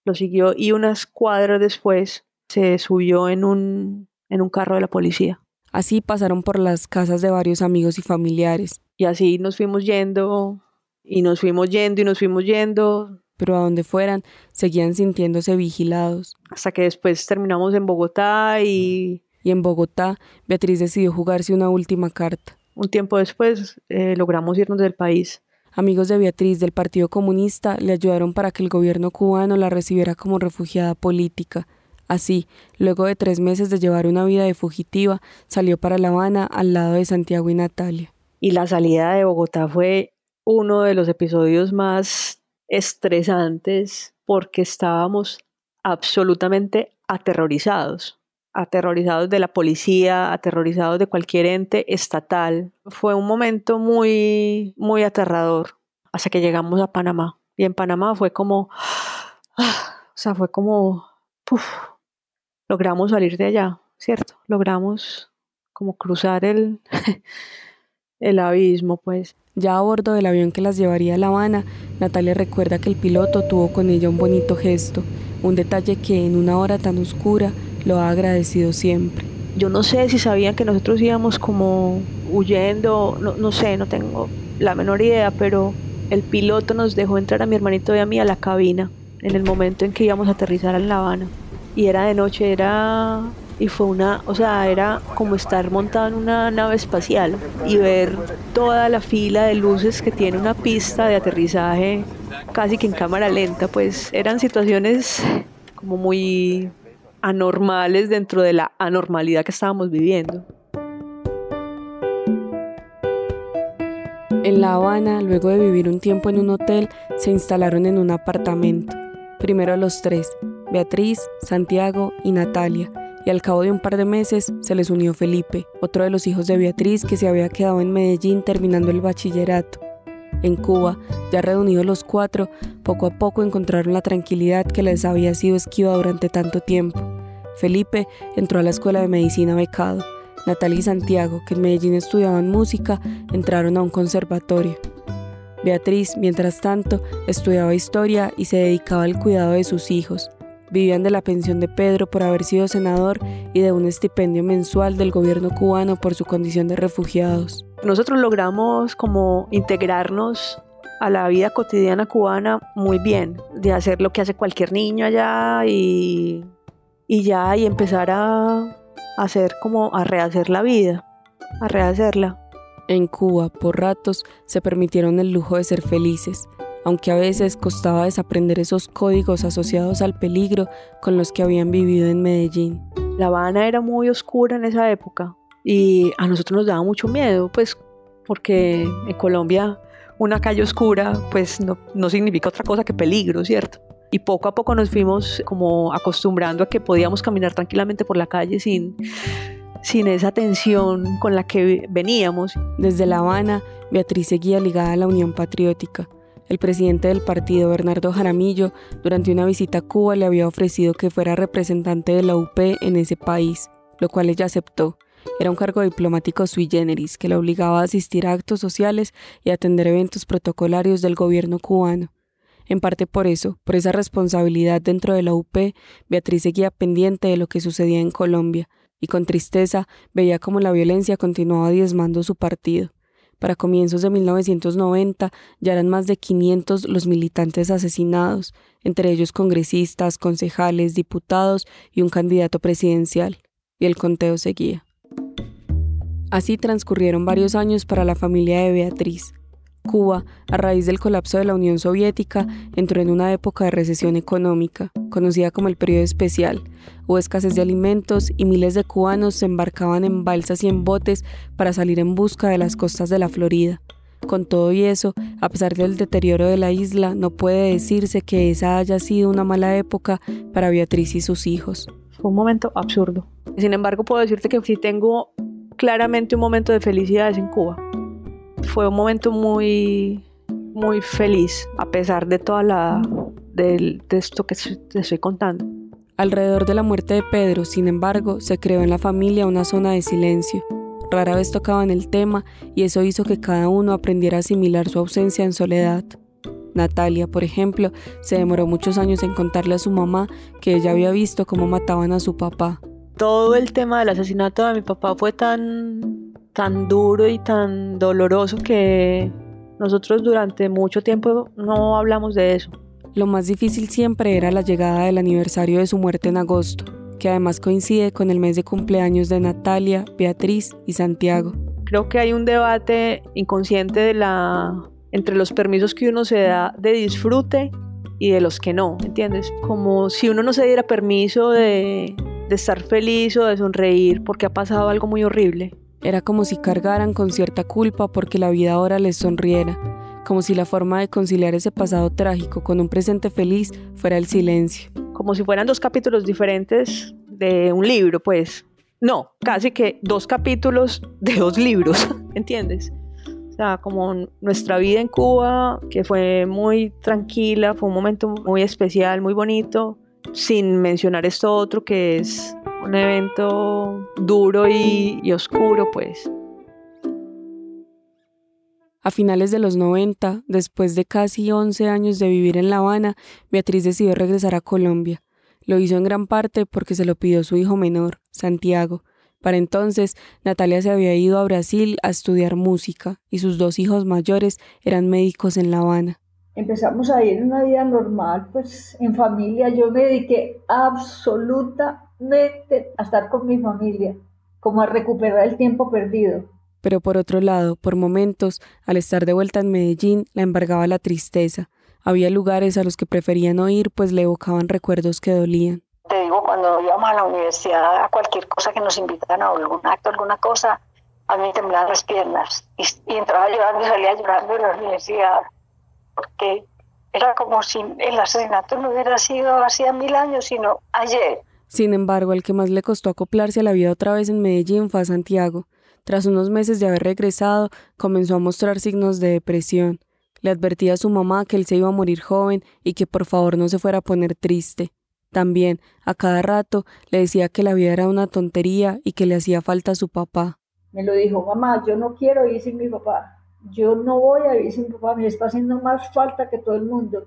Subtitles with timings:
[0.05, 4.89] lo siguió y unas cuadras después se subió en un, en un carro de la
[4.89, 5.44] policía.
[5.75, 8.81] Así pasaron por las casas de varios amigos y familiares.
[8.97, 10.61] Y así nos fuimos yendo
[11.03, 13.19] y nos fuimos yendo y nos fuimos yendo.
[13.37, 16.37] Pero a donde fueran, seguían sintiéndose vigilados.
[16.49, 19.25] Hasta que después terminamos en Bogotá y...
[19.43, 22.57] Y en Bogotá, Beatriz decidió jugarse una última carta.
[22.77, 25.43] Un tiempo después eh, logramos irnos del país.
[25.73, 30.15] Amigos de Beatriz del Partido Comunista le ayudaron para que el gobierno cubano la recibiera
[30.15, 31.67] como refugiada política
[32.09, 32.47] Así,
[32.79, 36.75] luego de tres meses de llevar una vida de fugitiva, salió para La Habana al
[36.75, 38.13] lado de Santiago y Natalia.
[38.41, 40.15] Y la salida de Bogotá fue
[40.45, 45.39] uno de los episodios más estresantes porque estábamos
[45.83, 48.21] absolutamente aterrorizados,
[48.53, 52.73] aterrorizados de la policía, aterrorizados de cualquier ente estatal.
[52.87, 55.79] Fue un momento muy, muy aterrador
[56.13, 57.39] hasta que llegamos a Panamá.
[57.57, 58.69] Y en Panamá fue como,
[59.59, 61.07] ah, o sea, fue como,
[61.45, 61.65] puf,
[62.69, 64.35] logramos salir de allá, ¿cierto?
[64.47, 65.31] Logramos
[65.73, 66.79] como cruzar el,
[68.21, 69.37] el abismo, pues.
[69.55, 71.65] Ya a bordo del avión que las llevaría a La Habana,
[72.01, 75.03] Natalia recuerda que el piloto tuvo con ella un bonito gesto,
[75.43, 77.53] un detalle que en una hora tan oscura
[77.85, 79.25] lo ha agradecido siempre.
[79.57, 82.01] Yo no sé si sabían que nosotros íbamos como
[82.33, 85.73] huyendo, no, no sé, no tengo la menor idea, pero
[86.11, 89.37] el piloto nos dejó entrar a mi hermanito y a mí a la cabina en
[89.37, 91.29] el momento en que íbamos a aterrizar en La Habana.
[91.77, 93.23] Y era de noche, era
[93.59, 98.17] y fue una, o sea, era como estar montado en una nave espacial y ver
[98.53, 102.05] toda la fila de luces que tiene una pista de aterrizaje
[102.53, 105.23] casi que en cámara lenta, pues eran situaciones
[105.75, 106.71] como muy
[107.23, 110.45] anormales dentro de la anormalidad que estábamos viviendo.
[114.43, 118.11] En La Habana, luego de vivir un tiempo en un hotel, se instalaron en un
[118.11, 118.95] apartamento.
[119.39, 120.29] Primero los tres,
[120.75, 122.91] Beatriz, Santiago y Natalia,
[123.25, 126.27] y al cabo de un par de meses se les unió Felipe, otro de los
[126.27, 129.79] hijos de Beatriz que se había quedado en Medellín terminando el bachillerato.
[130.43, 130.99] En Cuba,
[131.31, 132.51] ya reunidos los cuatro,
[132.83, 137.01] poco a poco encontraron la tranquilidad que les había sido esquiva durante tanto tiempo.
[137.55, 140.05] Felipe entró a la escuela de medicina becado.
[140.45, 143.01] Natalia y Santiago, que en Medellín estudiaban música,
[143.33, 144.77] entraron a un conservatorio.
[145.65, 150.31] Beatriz, mientras tanto, estudiaba historia y se dedicaba al cuidado de sus hijos,
[150.71, 153.19] vivían de la pensión de Pedro por haber sido senador
[153.53, 157.65] y de un estipendio mensual del gobierno cubano por su condición de refugiados.
[157.85, 160.63] Nosotros logramos como integrarnos
[161.01, 165.65] a la vida cotidiana cubana muy bien, de hacer lo que hace cualquier niño allá
[165.67, 166.45] y,
[167.07, 168.77] y ya y empezar a
[169.17, 171.05] hacer como a rehacer la vida,
[171.61, 172.41] a rehacerla.
[172.89, 176.49] En Cuba, por ratos, se permitieron el lujo de ser felices,
[176.85, 180.69] aunque a veces costaba desaprender esos códigos asociados al peligro
[181.01, 182.83] con los que habían vivido en Medellín.
[183.19, 187.51] La Habana era muy oscura en esa época y a nosotros nos daba mucho miedo,
[187.51, 187.77] pues
[188.27, 189.79] porque en Colombia
[190.19, 193.81] una calle oscura pues no, no significa otra cosa que peligro, ¿cierto?
[194.11, 198.27] Y poco a poco nos fuimos como acostumbrando a que podíamos caminar tranquilamente por la
[198.27, 198.97] calle sin,
[199.83, 202.55] sin esa tensión con la que veníamos.
[202.79, 206.09] Desde La Habana, Beatriz seguía ligada a la Unión Patriótica.
[206.49, 211.11] El presidente del partido, Bernardo Jaramillo, durante una visita a Cuba le había ofrecido que
[211.11, 214.99] fuera representante de la UP en ese país, lo cual ella aceptó.
[215.41, 219.51] Era un cargo diplomático sui generis que la obligaba a asistir a actos sociales y
[219.51, 222.13] atender eventos protocolarios del gobierno cubano.
[222.67, 225.57] En parte por eso, por esa responsabilidad dentro de la UP,
[226.09, 228.69] Beatriz seguía pendiente de lo que sucedía en Colombia
[229.01, 232.94] y con tristeza veía cómo la violencia continuaba diezmando su partido.
[233.39, 240.19] Para comienzos de 1990 ya eran más de 500 los militantes asesinados, entre ellos congresistas,
[240.19, 243.39] concejales, diputados y un candidato presidencial.
[243.79, 244.85] Y el conteo seguía.
[246.31, 249.35] Así transcurrieron varios años para la familia de Beatriz.
[249.87, 254.17] Cuba, a raíz del colapso de la Unión Soviética, entró en una época de recesión
[254.17, 256.63] económica, conocida como el periodo especial.
[257.07, 261.25] Hubo escasez de alimentos y miles de cubanos se embarcaban en balsas y en botes
[261.57, 263.83] para salir en busca de las costas de la Florida.
[264.27, 268.51] Con todo y eso, a pesar del deterioro de la isla, no puede decirse que
[268.51, 270.21] esa haya sido una mala época
[270.55, 271.89] para Beatriz y sus hijos.
[272.13, 273.27] Fue un momento absurdo.
[273.59, 275.35] Sin embargo, puedo decirte que sí tengo
[275.77, 277.77] claramente un momento de felicidad en Cuba
[278.65, 283.03] fue un momento muy, muy feliz, a pesar de toda la,
[283.53, 285.65] de, de esto que te estoy contando.
[286.17, 289.93] Alrededor de la muerte de Pedro, sin embargo, se creó en la familia una zona
[289.93, 290.63] de silencio.
[291.11, 294.99] Rara vez tocaban el tema y eso hizo que cada uno aprendiera a asimilar su
[294.99, 296.05] ausencia en soledad.
[296.75, 300.29] Natalia, por ejemplo, se demoró muchos años en contarle a su mamá
[300.61, 302.81] que ella había visto cómo mataban a su papá.
[303.17, 306.24] Todo el tema del asesinato de mi papá fue tan
[306.55, 309.31] tan duro y tan doloroso que
[309.79, 312.71] nosotros durante mucho tiempo no hablamos de eso.
[313.15, 316.85] Lo más difícil siempre era la llegada del aniversario de su muerte en agosto,
[317.19, 321.53] que además coincide con el mes de cumpleaños de Natalia, Beatriz y Santiago.
[321.85, 324.75] Creo que hay un debate inconsciente de la
[325.13, 327.71] entre los permisos que uno se da de disfrute
[328.19, 329.53] y de los que no, ¿entiendes?
[329.63, 332.17] Como si uno no se diera permiso de,
[332.49, 335.73] de estar feliz o de sonreír porque ha pasado algo muy horrible.
[336.05, 339.79] Era como si cargaran con cierta culpa porque la vida ahora les sonriera,
[340.27, 344.27] como si la forma de conciliar ese pasado trágico con un presente feliz fuera el
[344.27, 344.91] silencio.
[345.15, 348.67] Como si fueran dos capítulos diferentes de un libro, pues.
[349.01, 352.93] No, casi que dos capítulos de dos libros, ¿entiendes?
[353.49, 358.61] O sea, como nuestra vida en Cuba, que fue muy tranquila, fue un momento muy
[358.61, 359.97] especial, muy bonito,
[360.33, 366.31] sin mencionar esto otro que es un evento duro y, y oscuro, pues.
[369.03, 373.17] A finales de los 90, después de casi 11 años de vivir en La Habana,
[373.51, 375.23] Beatriz decidió regresar a Colombia.
[375.67, 379.03] Lo hizo en gran parte porque se lo pidió su hijo menor, Santiago,
[379.45, 384.07] para entonces, Natalia se había ido a Brasil a estudiar música y sus dos hijos
[384.07, 386.19] mayores eran médicos en La Habana.
[386.55, 389.69] Empezamos a ir una vida normal, pues en familia.
[389.69, 394.15] Yo me dediqué absolutamente a estar con mi familia,
[394.61, 396.45] como a recuperar el tiempo perdido.
[396.81, 400.99] Pero por otro lado, por momentos, al estar de vuelta en Medellín, la embargaba la
[400.99, 401.71] tristeza.
[402.03, 406.21] Había lugares a los que prefería no ir, pues le evocaban recuerdos que dolían te
[406.21, 410.11] digo, cuando íbamos a la universidad, a cualquier cosa que nos invitaran a algún acto,
[410.11, 410.81] alguna cosa,
[411.27, 415.41] a mí temblaban las piernas y, entraba llorando y salía llorando de la universidad,
[416.15, 416.65] porque
[417.13, 421.41] era como si el asesinato no hubiera sido hacía mil años, sino ayer.
[421.75, 424.91] Sin embargo, el que más le costó acoplarse a la vida otra vez en Medellín
[424.91, 425.67] fue a Santiago.
[426.05, 429.99] Tras unos meses de haber regresado, comenzó a mostrar signos de depresión.
[430.41, 433.25] Le advertía a su mamá que él se iba a morir joven y que por
[433.25, 434.93] favor no se fuera a poner triste.
[435.33, 439.35] También, a cada rato, le decía que la vida era una tontería y que le
[439.35, 440.61] hacía falta a su papá.
[440.93, 443.41] Me lo dijo, mamá, yo no quiero ir sin mi papá.
[443.73, 446.77] Yo no voy a ir sin mi papá, me está haciendo más falta que todo
[446.77, 447.27] el mundo.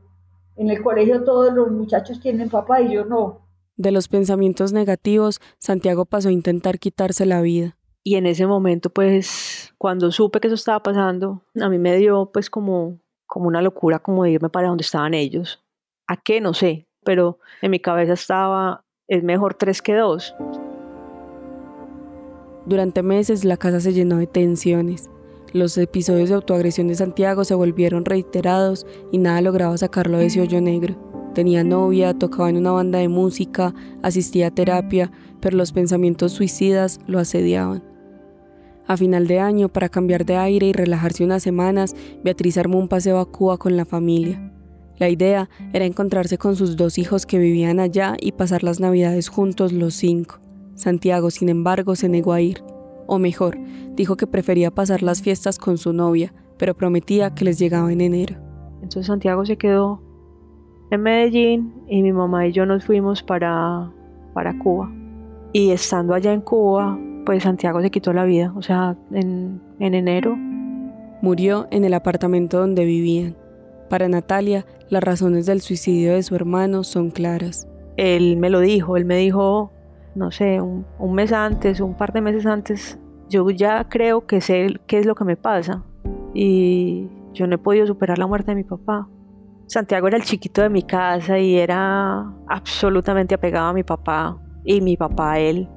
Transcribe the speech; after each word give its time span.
En 0.55 0.69
el 0.69 0.81
colegio 0.81 1.25
todos 1.25 1.53
los 1.53 1.69
muchachos 1.69 2.21
tienen 2.21 2.49
papá 2.49 2.79
y 2.79 2.93
yo 2.93 3.03
no. 3.03 3.46
De 3.77 3.91
los 3.91 4.07
pensamientos 4.07 4.73
negativos, 4.73 5.39
Santiago 5.59 6.05
pasó 6.05 6.29
a 6.29 6.33
intentar 6.33 6.79
quitarse 6.79 7.25
la 7.25 7.41
vida. 7.41 7.77
Y 8.03 8.15
en 8.15 8.25
ese 8.25 8.47
momento, 8.47 8.89
pues, 8.89 9.73
cuando 9.77 10.11
supe 10.11 10.39
que 10.39 10.47
eso 10.47 10.55
estaba 10.55 10.81
pasando, 10.81 11.43
a 11.59 11.69
mí 11.69 11.77
me 11.77 11.95
dio, 11.97 12.31
pues, 12.33 12.49
como, 12.49 12.99
como 13.25 13.47
una 13.47 13.61
locura, 13.61 13.99
como 13.99 14.23
de 14.23 14.31
irme 14.31 14.49
para 14.49 14.67
donde 14.67 14.83
estaban 14.83 15.13
ellos. 15.13 15.63
¿A 16.07 16.17
qué? 16.17 16.41
No 16.41 16.53
sé 16.53 16.87
pero 17.07 17.39
en 17.61 17.71
mi 17.71 17.79
cabeza 17.79 18.11
estaba, 18.11 18.83
es 19.07 19.23
mejor 19.23 19.53
tres 19.53 19.81
que 19.81 19.95
dos. 19.95 20.35
Durante 22.65 23.01
meses 23.01 23.45
la 23.45 23.55
casa 23.55 23.79
se 23.79 23.93
llenó 23.93 24.17
de 24.17 24.27
tensiones. 24.27 25.09
Los 25.53 25.77
episodios 25.77 26.27
de 26.27 26.35
autoagresión 26.35 26.89
de 26.89 26.95
Santiago 26.95 27.45
se 27.45 27.55
volvieron 27.55 28.03
reiterados 28.03 28.85
y 29.09 29.19
nada 29.19 29.39
lograba 29.39 29.77
sacarlo 29.77 30.17
de 30.17 30.25
ese 30.25 30.41
hoyo 30.41 30.59
negro. 30.59 30.97
Tenía 31.33 31.63
novia, 31.63 32.13
tocaba 32.13 32.49
en 32.49 32.57
una 32.57 32.71
banda 32.71 32.99
de 32.99 33.09
música, 33.09 33.73
asistía 34.01 34.47
a 34.47 34.51
terapia, 34.51 35.11
pero 35.39 35.57
los 35.57 35.71
pensamientos 35.71 36.31
suicidas 36.31 36.99
lo 37.07 37.19
asediaban. 37.19 37.83
A 38.87 38.95
final 38.95 39.27
de 39.27 39.39
año, 39.39 39.69
para 39.69 39.89
cambiar 39.89 40.25
de 40.25 40.37
aire 40.37 40.67
y 40.67 40.73
relajarse 40.73 41.23
unas 41.23 41.43
semanas, 41.43 41.95
Beatriz 42.23 42.57
armó 42.57 42.79
un 42.79 42.87
paseo 42.87 43.19
a 43.19 43.29
Cuba 43.29 43.57
con 43.57 43.75
la 43.75 43.85
familia. 43.85 44.53
La 44.97 45.09
idea 45.09 45.49
era 45.73 45.85
encontrarse 45.85 46.37
con 46.37 46.55
sus 46.55 46.77
dos 46.77 46.97
hijos 46.97 47.25
que 47.25 47.37
vivían 47.37 47.79
allá 47.79 48.15
y 48.19 48.31
pasar 48.31 48.63
las 48.63 48.79
navidades 48.79 49.27
juntos 49.27 49.73
los 49.73 49.93
cinco. 49.93 50.39
Santiago, 50.75 51.31
sin 51.31 51.49
embargo, 51.49 51.95
se 51.95 52.07
negó 52.07 52.33
a 52.33 52.41
ir. 52.41 52.63
O 53.07 53.19
mejor, 53.19 53.57
dijo 53.95 54.15
que 54.15 54.25
prefería 54.25 54.71
pasar 54.71 55.03
las 55.03 55.21
fiestas 55.21 55.59
con 55.59 55.77
su 55.77 55.91
novia, 55.91 56.33
pero 56.57 56.75
prometía 56.75 57.35
que 57.35 57.45
les 57.45 57.59
llegaba 57.59 57.91
en 57.91 58.01
enero. 58.01 58.37
Entonces 58.81 59.07
Santiago 59.07 59.45
se 59.45 59.57
quedó 59.57 60.01
en 60.91 61.01
Medellín 61.01 61.73
y 61.87 62.01
mi 62.01 62.11
mamá 62.11 62.47
y 62.47 62.51
yo 62.51 62.65
nos 62.65 62.85
fuimos 62.85 63.23
para, 63.23 63.91
para 64.33 64.57
Cuba. 64.59 64.91
Y 65.53 65.71
estando 65.71 66.13
allá 66.13 66.33
en 66.33 66.41
Cuba, 66.41 66.97
pues 67.25 67.43
Santiago 67.43 67.81
se 67.81 67.91
quitó 67.91 68.13
la 68.13 68.25
vida, 68.25 68.53
o 68.55 68.61
sea, 68.61 68.95
en, 69.11 69.61
en 69.79 69.93
enero. 69.93 70.35
Murió 71.21 71.67
en 71.71 71.83
el 71.83 71.93
apartamento 71.93 72.59
donde 72.59 72.85
vivían. 72.85 73.35
Para 73.89 74.09
Natalia, 74.09 74.65
las 74.89 75.03
razones 75.03 75.45
del 75.45 75.61
suicidio 75.61 76.13
de 76.13 76.23
su 76.23 76.35
hermano 76.35 76.83
son 76.83 77.09
claras. 77.09 77.67
Él 77.95 78.37
me 78.37 78.49
lo 78.49 78.59
dijo, 78.59 78.97
él 78.97 79.05
me 79.05 79.17
dijo, 79.17 79.71
no 80.13 80.31
sé, 80.31 80.59
un, 80.61 80.85
mes 81.13 81.31
antes, 81.31 81.79
un 81.79 81.95
par 81.95 82.11
de 82.11 82.21
meses 82.21 82.45
antes, 82.45 82.99
yo 83.29 83.49
ya 83.49 83.87
creo 83.87 84.25
que 84.25 84.41
sé 84.41 84.67
qué 84.87 84.99
es 84.99 85.05
lo 85.05 85.15
que 85.15 85.23
me 85.23 85.35
pasa 85.35 85.83
y 86.33 87.07
yo 87.33 87.47
no 87.47 87.55
he 87.55 87.57
podido 87.57 87.87
superar 87.87 88.17
la 88.17 88.27
muerte 88.27 88.51
de 88.51 88.55
mi 88.55 88.63
papá. 88.63 89.07
Santiago 89.67 90.07
era 90.07 90.17
el 90.17 90.23
chiquito 90.23 90.61
de 90.61 90.69
mi 90.69 90.83
casa 90.83 91.39
y 91.39 91.55
era 91.55 92.33
absolutamente 92.47 93.35
apegado 93.35 93.67
a 93.67 93.73
mi 93.73 93.83
papá 93.83 94.37
y 94.63 94.81
mi 94.81 94.97
papá 94.97 95.33
a 95.33 95.39
él. 95.39 95.69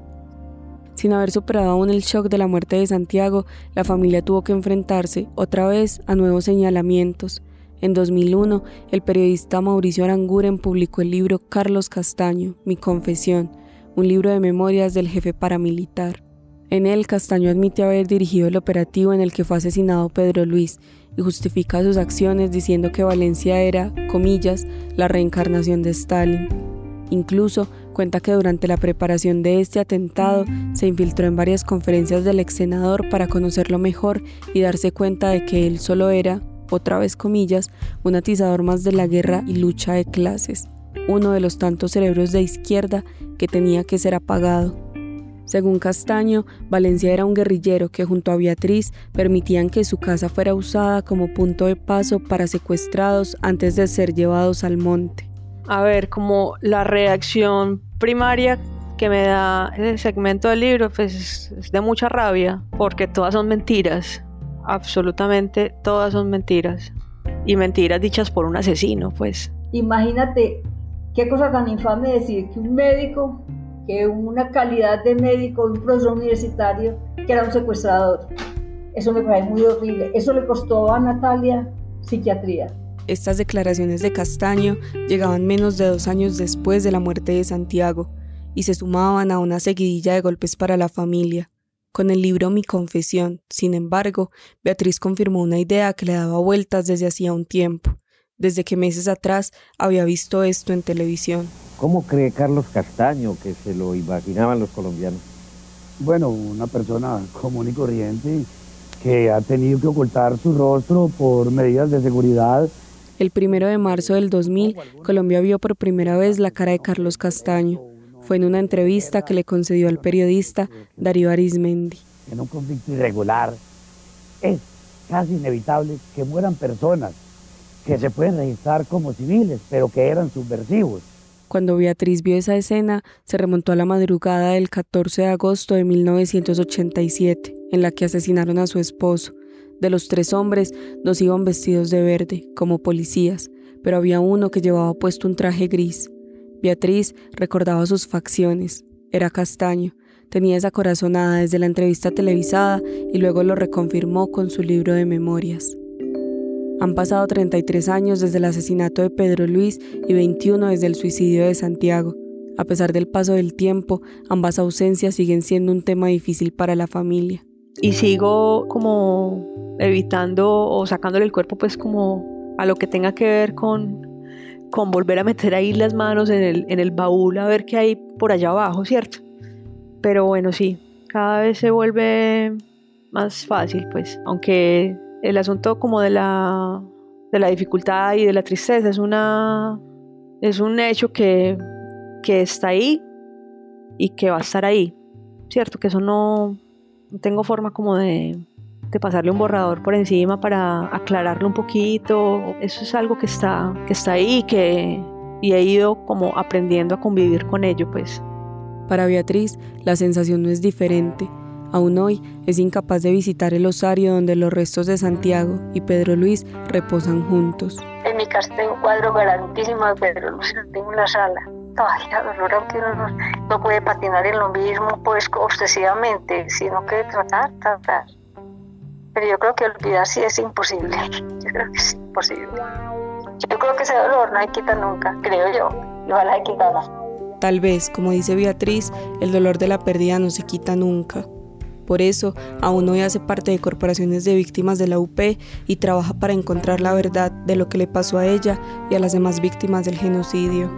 Sin 0.95 1.13
haber 1.13 1.31
superado 1.31 1.71
aún 1.71 1.91
el 1.91 2.01
shock 2.01 2.29
de 2.29 2.39
la 2.39 2.47
muerte 2.47 2.77
de 2.77 2.87
Santiago, 2.87 3.47
la 3.75 3.85
familia 3.85 4.23
tuvo 4.23 4.43
que 4.43 4.53
enfrentarse 4.53 5.29
otra 5.35 5.67
vez 5.67 6.03
a 6.07 6.15
nuevos 6.15 6.45
señalamientos, 6.45 7.43
en 7.83 7.95
2001, 7.95 8.63
el 8.91 9.01
periodista 9.01 9.63
Mauricio 9.63 10.05
Aranguren 10.05 10.59
publicó 10.59 11.01
el 11.01 11.11
libro 11.11 11.39
Carlos 11.39 11.89
Castaño, 11.89 12.57
Mi 12.67 12.77
Confesión, 12.77 13.51
un 13.97 14.07
libro 14.07 14.29
de 14.29 14.39
memorias 14.39 14.93
del 14.93 15.09
jefe 15.09 15.33
paramilitar. 15.33 16.23
En 16.71 16.87
él, 16.87 17.09
Castaño 17.09 17.51
admite 17.51 17.83
haber 17.83 18.07
dirigido 18.07 18.47
el 18.47 18.57
operativo 18.57 19.13
en 19.13 19.21
el 19.21 19.33
que 19.33 19.45
fue 19.45 19.57
asesinado 19.57 20.09
Pedro 20.09 20.47
Luis 20.47 20.79
y 21.17 21.23
justifica 21.23 21.83
sus 21.83 21.97
acciones 21.97 22.53
diciendo 22.53 22.93
que 22.93 23.03
Valencia 23.03 23.61
era, 23.61 23.93
comillas, 24.09 24.65
la 24.97 25.09
reencarnación 25.09 25.83
de 25.83 25.91
Stalin. 25.91 26.49
Incluso 27.11 27.67
cuenta 27.93 28.21
que 28.21 28.31
durante 28.31 28.69
la 28.69 28.77
preparación 28.77 29.43
de 29.43 29.61
este 29.61 29.81
atentado 29.81 30.45
se 30.75 30.87
infiltró 30.87 31.27
en 31.27 31.35
varias 31.35 31.65
conferencias 31.65 32.23
del 32.25 32.39
ex 32.39 32.55
senador 32.55 33.09
para 33.09 33.27
conocerlo 33.27 33.79
mejor 33.79 34.23
y 34.55 34.61
darse 34.61 34.93
cuenta 34.93 35.31
de 35.31 35.45
que 35.45 35.67
él 35.67 35.81
solo 35.81 36.11
era, 36.11 36.41
otra 36.71 37.01
vez 37.01 37.17
comillas, 37.17 37.71
un 38.05 38.15
atizador 38.15 38.63
más 38.63 38.85
de 38.85 38.93
la 38.93 39.09
guerra 39.09 39.43
y 39.45 39.57
lucha 39.57 39.95
de 39.95 40.05
clases, 40.05 40.69
uno 41.09 41.33
de 41.33 41.41
los 41.41 41.59
tantos 41.59 41.91
cerebros 41.91 42.31
de 42.31 42.43
izquierda 42.43 43.05
que 43.39 43.49
tenía 43.49 43.83
que 43.83 43.99
ser 43.99 44.15
apagado. 44.15 44.90
Según 45.51 45.81
Castaño, 45.81 46.47
Valencia 46.69 47.13
era 47.13 47.25
un 47.25 47.35
guerrillero 47.35 47.89
que 47.89 48.05
junto 48.05 48.31
a 48.31 48.37
Beatriz 48.37 48.93
permitían 49.13 49.69
que 49.69 49.83
su 49.83 49.99
casa 49.99 50.29
fuera 50.29 50.55
usada 50.55 51.03
como 51.03 51.35
punto 51.35 51.67
de 51.67 51.75
paso 51.75 52.21
para 52.21 52.47
secuestrados 52.47 53.37
antes 53.43 53.75
de 53.75 53.89
ser 53.89 54.15
llevados 54.15 54.63
al 54.63 54.77
monte. 54.77 55.29
A 55.67 55.83
ver, 55.83 56.09
como 56.09 56.55
la 56.61 56.85
reacción 56.85 57.83
primaria 57.99 58.59
que 58.97 59.09
me 59.09 59.23
da 59.23 59.73
ese 59.77 59.99
segmento 59.99 60.49
del 60.49 60.61
libro 60.61 60.89
pues, 60.89 61.51
es 61.59 61.73
de 61.73 61.81
mucha 61.81 62.09
rabia, 62.09 62.63
porque 62.79 63.09
todas 63.09 63.35
son 63.35 63.49
mentiras 63.49 64.23
absolutamente 64.71 65.75
todas 65.83 66.13
son 66.13 66.31
mentiras. 66.31 66.93
Y 67.45 67.57
mentiras 67.57 68.01
dichas 68.01 68.31
por 68.31 68.45
un 68.45 68.57
asesino, 68.57 69.11
pues. 69.11 69.53
Imagínate 69.73 70.63
qué 71.15 71.29
cosa 71.29 71.51
tan 71.51 71.69
infame 71.69 72.13
decir 72.13 72.51
que 72.51 72.61
un 72.61 72.75
médico, 72.75 73.45
una 74.07 74.51
calidad 74.51 75.03
de 75.05 75.15
médico, 75.15 75.65
un 75.65 75.83
profesor 75.83 76.13
universitario, 76.13 76.99
que 77.17 77.33
era 77.33 77.45
un 77.45 77.53
secuestrador. 77.53 78.29
Eso 78.95 79.13
me 79.13 79.23
parece 79.23 79.49
muy 79.49 79.63
horrible. 79.63 80.11
Eso 80.15 80.33
le 80.33 80.47
costó 80.47 80.93
a 80.93 81.01
Natalia 81.01 81.69
psiquiatría. 82.03 82.69
Estas 83.07 83.39
declaraciones 83.39 84.03
de 84.03 84.13
Castaño 84.13 84.77
llegaban 85.09 85.47
menos 85.47 85.77
de 85.77 85.87
dos 85.87 86.09
años 86.09 86.37
después 86.37 86.85
de 86.85 86.93
la 86.93 87.01
muerte 87.01 87.33
de 87.33 87.45
Santiago 87.45 88.11
y 88.55 88.65
se 88.65 88.75
sumaban 88.75 89.31
a 89.31 89.39
una 89.39 89.61
seguidilla 89.61 90.15
de 90.15 90.21
golpes 90.21 90.57
para 90.57 90.77
la 90.77 90.89
familia. 90.89 91.51
Con 91.93 92.11
el 92.11 92.23
libro 92.23 92.51
Mi 92.51 92.63
Confesión, 92.63 93.43
sin 93.51 93.75
embargo, 93.75 94.31
Beatriz 94.63 95.01
confirmó 95.01 95.43
una 95.43 95.59
idea 95.59 95.93
que 95.93 96.07
le 96.07 96.13
daba 96.13 96.39
vueltas 96.39 96.87
desde 96.87 97.07
hacía 97.07 97.33
un 97.33 97.47
tiempo, 97.47 97.99
desde 98.39 98.63
que 98.63 98.77
meses 98.77 99.09
atrás 99.09 99.51
había 99.77 100.05
visto 100.05 100.45
esto 100.45 100.73
en 100.73 100.83
televisión. 100.83 101.49
¿Cómo 101.81 102.03
cree 102.03 102.31
Carlos 102.31 102.67
Castaño 102.75 103.39
que 103.43 103.55
se 103.55 103.75
lo 103.75 103.95
imaginaban 103.95 104.61
los 104.61 104.69
colombianos? 104.69 105.19
Bueno, 105.99 106.29
una 106.29 106.67
persona 106.67 107.23
común 107.41 107.71
y 107.71 107.73
corriente, 107.73 108.45
que 109.03 109.31
ha 109.31 109.41
tenido 109.41 109.81
que 109.81 109.87
ocultar 109.87 110.37
su 110.37 110.53
rostro 110.53 111.11
por 111.17 111.51
medidas 111.51 111.91
de 111.91 112.03
seguridad. 112.03 112.69
El 113.19 113.31
primero 113.31 113.67
de 113.67 113.79
marzo 113.79 114.13
del 114.13 114.29
2000, 114.29 114.77
Colombia 115.03 115.41
vio 115.41 115.59
por 115.59 115.75
primera 115.75 116.19
vez 116.19 116.39
la 116.39 116.51
cara 116.51 116.73
de 116.73 116.81
Carlos 116.81 117.17
Castaño. 117.17 117.81
Fue 118.21 118.37
en 118.37 118.45
una 118.45 118.59
entrevista 118.59 119.23
que 119.23 119.33
le 119.33 119.45
concedió 119.45 119.89
al 119.89 120.01
periodista 120.01 120.69
Darío 120.99 121.31
Arismendi. 121.31 121.97
En 122.31 122.41
un 122.41 122.47
conflicto 122.47 122.93
irregular 122.93 123.55
es 124.43 124.61
casi 125.09 125.33
inevitable 125.33 125.97
que 126.15 126.25
mueran 126.25 126.55
personas 126.57 127.13
que 127.87 127.99
se 127.99 128.11
pueden 128.11 128.37
registrar 128.37 128.85
como 128.85 129.15
civiles, 129.15 129.61
pero 129.71 129.89
que 129.89 130.09
eran 130.09 130.31
subversivos. 130.31 131.01
Cuando 131.51 131.77
Beatriz 131.77 132.23
vio 132.23 132.37
esa 132.37 132.57
escena, 132.57 133.03
se 133.25 133.37
remontó 133.37 133.73
a 133.73 133.77
la 133.77 133.85
madrugada 133.85 134.53
del 134.53 134.71
14 134.71 135.23
de 135.23 135.29
agosto 135.29 135.75
de 135.75 135.83
1987, 135.83 137.57
en 137.73 137.83
la 137.83 137.91
que 137.91 138.05
asesinaron 138.05 138.57
a 138.61 138.69
su 138.69 138.79
esposo. 138.79 139.35
De 139.81 139.91
los 139.91 140.07
tres 140.07 140.33
hombres, 140.33 140.73
dos 141.03 141.21
iban 141.21 141.45
vestidos 141.45 141.91
de 141.91 142.03
verde, 142.03 142.45
como 142.55 142.79
policías, 142.79 143.51
pero 143.83 143.97
había 143.97 144.21
uno 144.21 144.53
que 144.53 144.61
llevaba 144.61 144.95
puesto 144.95 145.27
un 145.27 145.35
traje 145.35 145.67
gris. 145.67 146.09
Beatriz 146.63 147.17
recordaba 147.33 147.85
sus 147.85 148.07
facciones. 148.07 148.85
Era 149.11 149.29
castaño. 149.29 149.97
Tenía 150.29 150.57
esa 150.57 150.71
corazonada 150.71 151.39
desde 151.39 151.59
la 151.59 151.67
entrevista 151.67 152.13
televisada 152.13 152.81
y 153.13 153.19
luego 153.19 153.43
lo 153.43 153.57
reconfirmó 153.57 154.31
con 154.31 154.51
su 154.51 154.63
libro 154.63 154.95
de 154.95 155.05
memorias. 155.05 155.77
Han 156.81 156.95
pasado 156.95 157.27
33 157.27 157.91
años 157.91 158.21
desde 158.21 158.39
el 158.39 158.47
asesinato 158.47 159.03
de 159.03 159.11
Pedro 159.11 159.47
Luis 159.47 159.79
y 160.09 160.15
21 160.15 160.69
desde 160.69 160.87
el 160.87 160.95
suicidio 160.95 161.45
de 161.45 161.55
Santiago. 161.55 162.15
A 162.57 162.65
pesar 162.65 162.95
del 162.95 163.07
paso 163.07 163.35
del 163.35 163.55
tiempo, 163.55 164.01
ambas 164.31 164.59
ausencias 164.59 165.15
siguen 165.15 165.43
siendo 165.43 165.73
un 165.73 165.83
tema 165.83 166.07
difícil 166.07 166.53
para 166.53 166.75
la 166.75 166.87
familia. 166.87 167.45
Y 167.83 167.93
sigo 167.93 168.67
como 168.69 169.77
evitando 169.79 170.51
o 170.51 170.87
sacándole 170.87 171.27
el 171.27 171.33
cuerpo 171.33 171.57
pues 171.57 171.77
como 171.77 172.55
a 172.57 172.65
lo 172.65 172.77
que 172.77 172.87
tenga 172.87 173.15
que 173.15 173.25
ver 173.25 173.55
con, 173.55 174.03
con 174.71 174.91
volver 174.91 175.19
a 175.19 175.25
meter 175.25 175.55
ahí 175.55 175.75
las 175.75 175.93
manos 175.93 176.31
en 176.31 176.43
el, 176.43 176.67
en 176.69 176.81
el 176.81 176.91
baúl 176.91 177.37
a 177.39 177.47
ver 177.47 177.67
qué 177.67 177.77
hay 177.77 177.97
por 178.19 178.33
allá 178.33 178.51
abajo, 178.51 178.87
¿cierto? 178.87 179.19
Pero 180.01 180.25
bueno, 180.25 180.51
sí, 180.53 180.79
cada 181.09 181.43
vez 181.43 181.59
se 181.59 181.71
vuelve 181.71 182.57
más 183.11 183.47
fácil 183.47 183.87
pues, 183.93 184.19
aunque 184.25 184.97
el 185.23 185.37
asunto 185.39 185.79
como 185.79 186.01
de 186.01 186.11
la, 186.11 186.83
de 187.33 187.39
la 187.39 187.49
dificultad 187.49 188.15
y 188.15 188.25
de 188.25 188.33
la 188.33 188.43
tristeza 188.43 188.89
es, 188.89 188.99
una, 188.99 189.79
es 190.41 190.61
un 190.61 190.79
hecho 190.81 191.13
que, 191.13 191.59
que 192.23 192.43
está 192.43 192.69
ahí 192.69 193.03
y 193.99 194.11
que 194.11 194.31
va 194.31 194.39
a 194.39 194.41
estar 194.41 194.65
ahí, 194.65 194.95
¿cierto? 195.49 195.79
Que 195.79 195.89
eso 195.89 196.01
no, 196.01 196.57
tengo 197.21 197.45
forma 197.45 197.71
como 197.71 197.97
de, 197.97 198.39
de, 198.91 199.01
pasarle 199.01 199.31
un 199.31 199.39
borrador 199.39 199.83
por 199.83 199.95
encima 199.95 200.41
para 200.41 200.95
aclararlo 200.95 201.47
un 201.47 201.55
poquito. 201.55 202.55
Eso 202.61 202.83
es 202.83 202.95
algo 202.95 203.19
que 203.19 203.27
está, 203.27 203.75
que 203.87 203.93
está 203.93 204.13
ahí 204.13 204.43
que 204.45 205.03
y 205.43 205.53
he 205.53 205.63
ido 205.63 206.05
como 206.07 206.37
aprendiendo 206.37 206.95
a 206.95 207.01
convivir 207.01 207.47
con 207.47 207.65
ello, 207.65 207.91
pues. 207.91 208.23
Para 208.89 209.07
Beatriz, 209.07 209.59
la 209.85 209.97
sensación 209.97 210.43
no 210.43 210.51
es 210.51 210.61
diferente. 210.61 211.29
Aún 211.73 211.99
hoy 211.99 212.21
es 212.47 212.59
incapaz 212.59 213.03
de 213.03 213.13
visitar 213.13 213.55
el 213.55 213.65
osario 213.65 214.13
donde 214.13 214.35
los 214.35 214.53
restos 214.53 214.87
de 214.87 214.99
Santiago 214.99 215.61
y 215.73 215.81
Pedro 215.81 216.17
Luis 216.17 216.45
reposan 216.67 217.29
juntos. 217.29 217.79
En 218.05 218.17
mi 218.17 218.27
casa 218.27 218.53
tengo 218.57 218.75
un 218.75 218.81
cuadro 218.81 219.13
grandísimo 219.13 219.87
de 219.87 219.95
Pedro 219.95 220.31
Luis, 220.33 220.53
tengo 220.73 220.91
en 220.91 220.97
la 220.97 221.07
sala. 221.07 221.41
Todavía 221.77 222.23
dolor, 222.25 222.53
aunque 222.55 222.79
uno 222.79 223.09
no, 223.49 223.63
puede 223.63 223.81
patinar 223.81 224.27
en 224.27 224.39
lo 224.39 224.49
mismo, 224.49 225.01
pues 225.05 225.29
obsesivamente, 225.33 226.51
sino 226.51 226.85
que 226.87 227.05
tratar, 227.05 227.53
tratar. 227.61 228.05
Pero 229.15 229.27
yo 229.29 229.39
creo 229.39 229.55
que 229.55 229.65
olvidar 229.67 230.07
sí 230.07 230.21
es 230.21 230.39
imposible. 230.39 230.97
Yo 231.11 231.49
creo 231.53 231.73
que 231.73 231.79
es 231.79 231.95
imposible. 231.95 232.63
Yo 233.49 233.59
creo 233.59 233.77
que 233.77 233.83
ese 233.83 233.97
dolor 233.97 234.33
no 234.33 234.39
hay 234.39 234.49
quita 234.49 234.75
nunca, 234.75 235.17
creo 235.23 235.47
yo. 235.53 235.69
Igual 236.07 236.29
hay 236.29 236.43
quitarla. 236.43 236.83
Tal 237.41 237.59
vez, 237.61 237.91
como 237.91 238.11
dice 238.11 238.35
Beatriz, 238.35 238.93
el 239.21 239.33
dolor 239.33 239.59
de 239.59 239.69
la 239.69 239.79
pérdida 239.79 240.19
no 240.19 240.31
se 240.31 240.43
quita 240.43 240.77
nunca. 240.77 241.25
Por 241.91 242.03
eso, 242.03 242.37
aún 242.61 242.89
hoy 242.89 243.01
hace 243.01 243.19
parte 243.19 243.51
de 243.51 243.59
corporaciones 243.59 244.25
de 244.25 244.37
víctimas 244.37 244.79
de 244.79 244.87
la 244.87 245.01
UP 245.01 245.19
y 245.67 245.75
trabaja 245.75 246.15
para 246.15 246.33
encontrar 246.33 246.81
la 246.81 246.95
verdad 246.95 247.33
de 247.33 247.57
lo 247.57 247.69
que 247.69 247.79
le 247.79 247.89
pasó 247.89 248.19
a 248.19 248.29
ella 248.29 248.61
y 248.93 248.95
a 248.95 249.01
las 249.01 249.11
demás 249.11 249.41
víctimas 249.41 249.87
del 249.87 249.97
genocidio. 249.97 250.71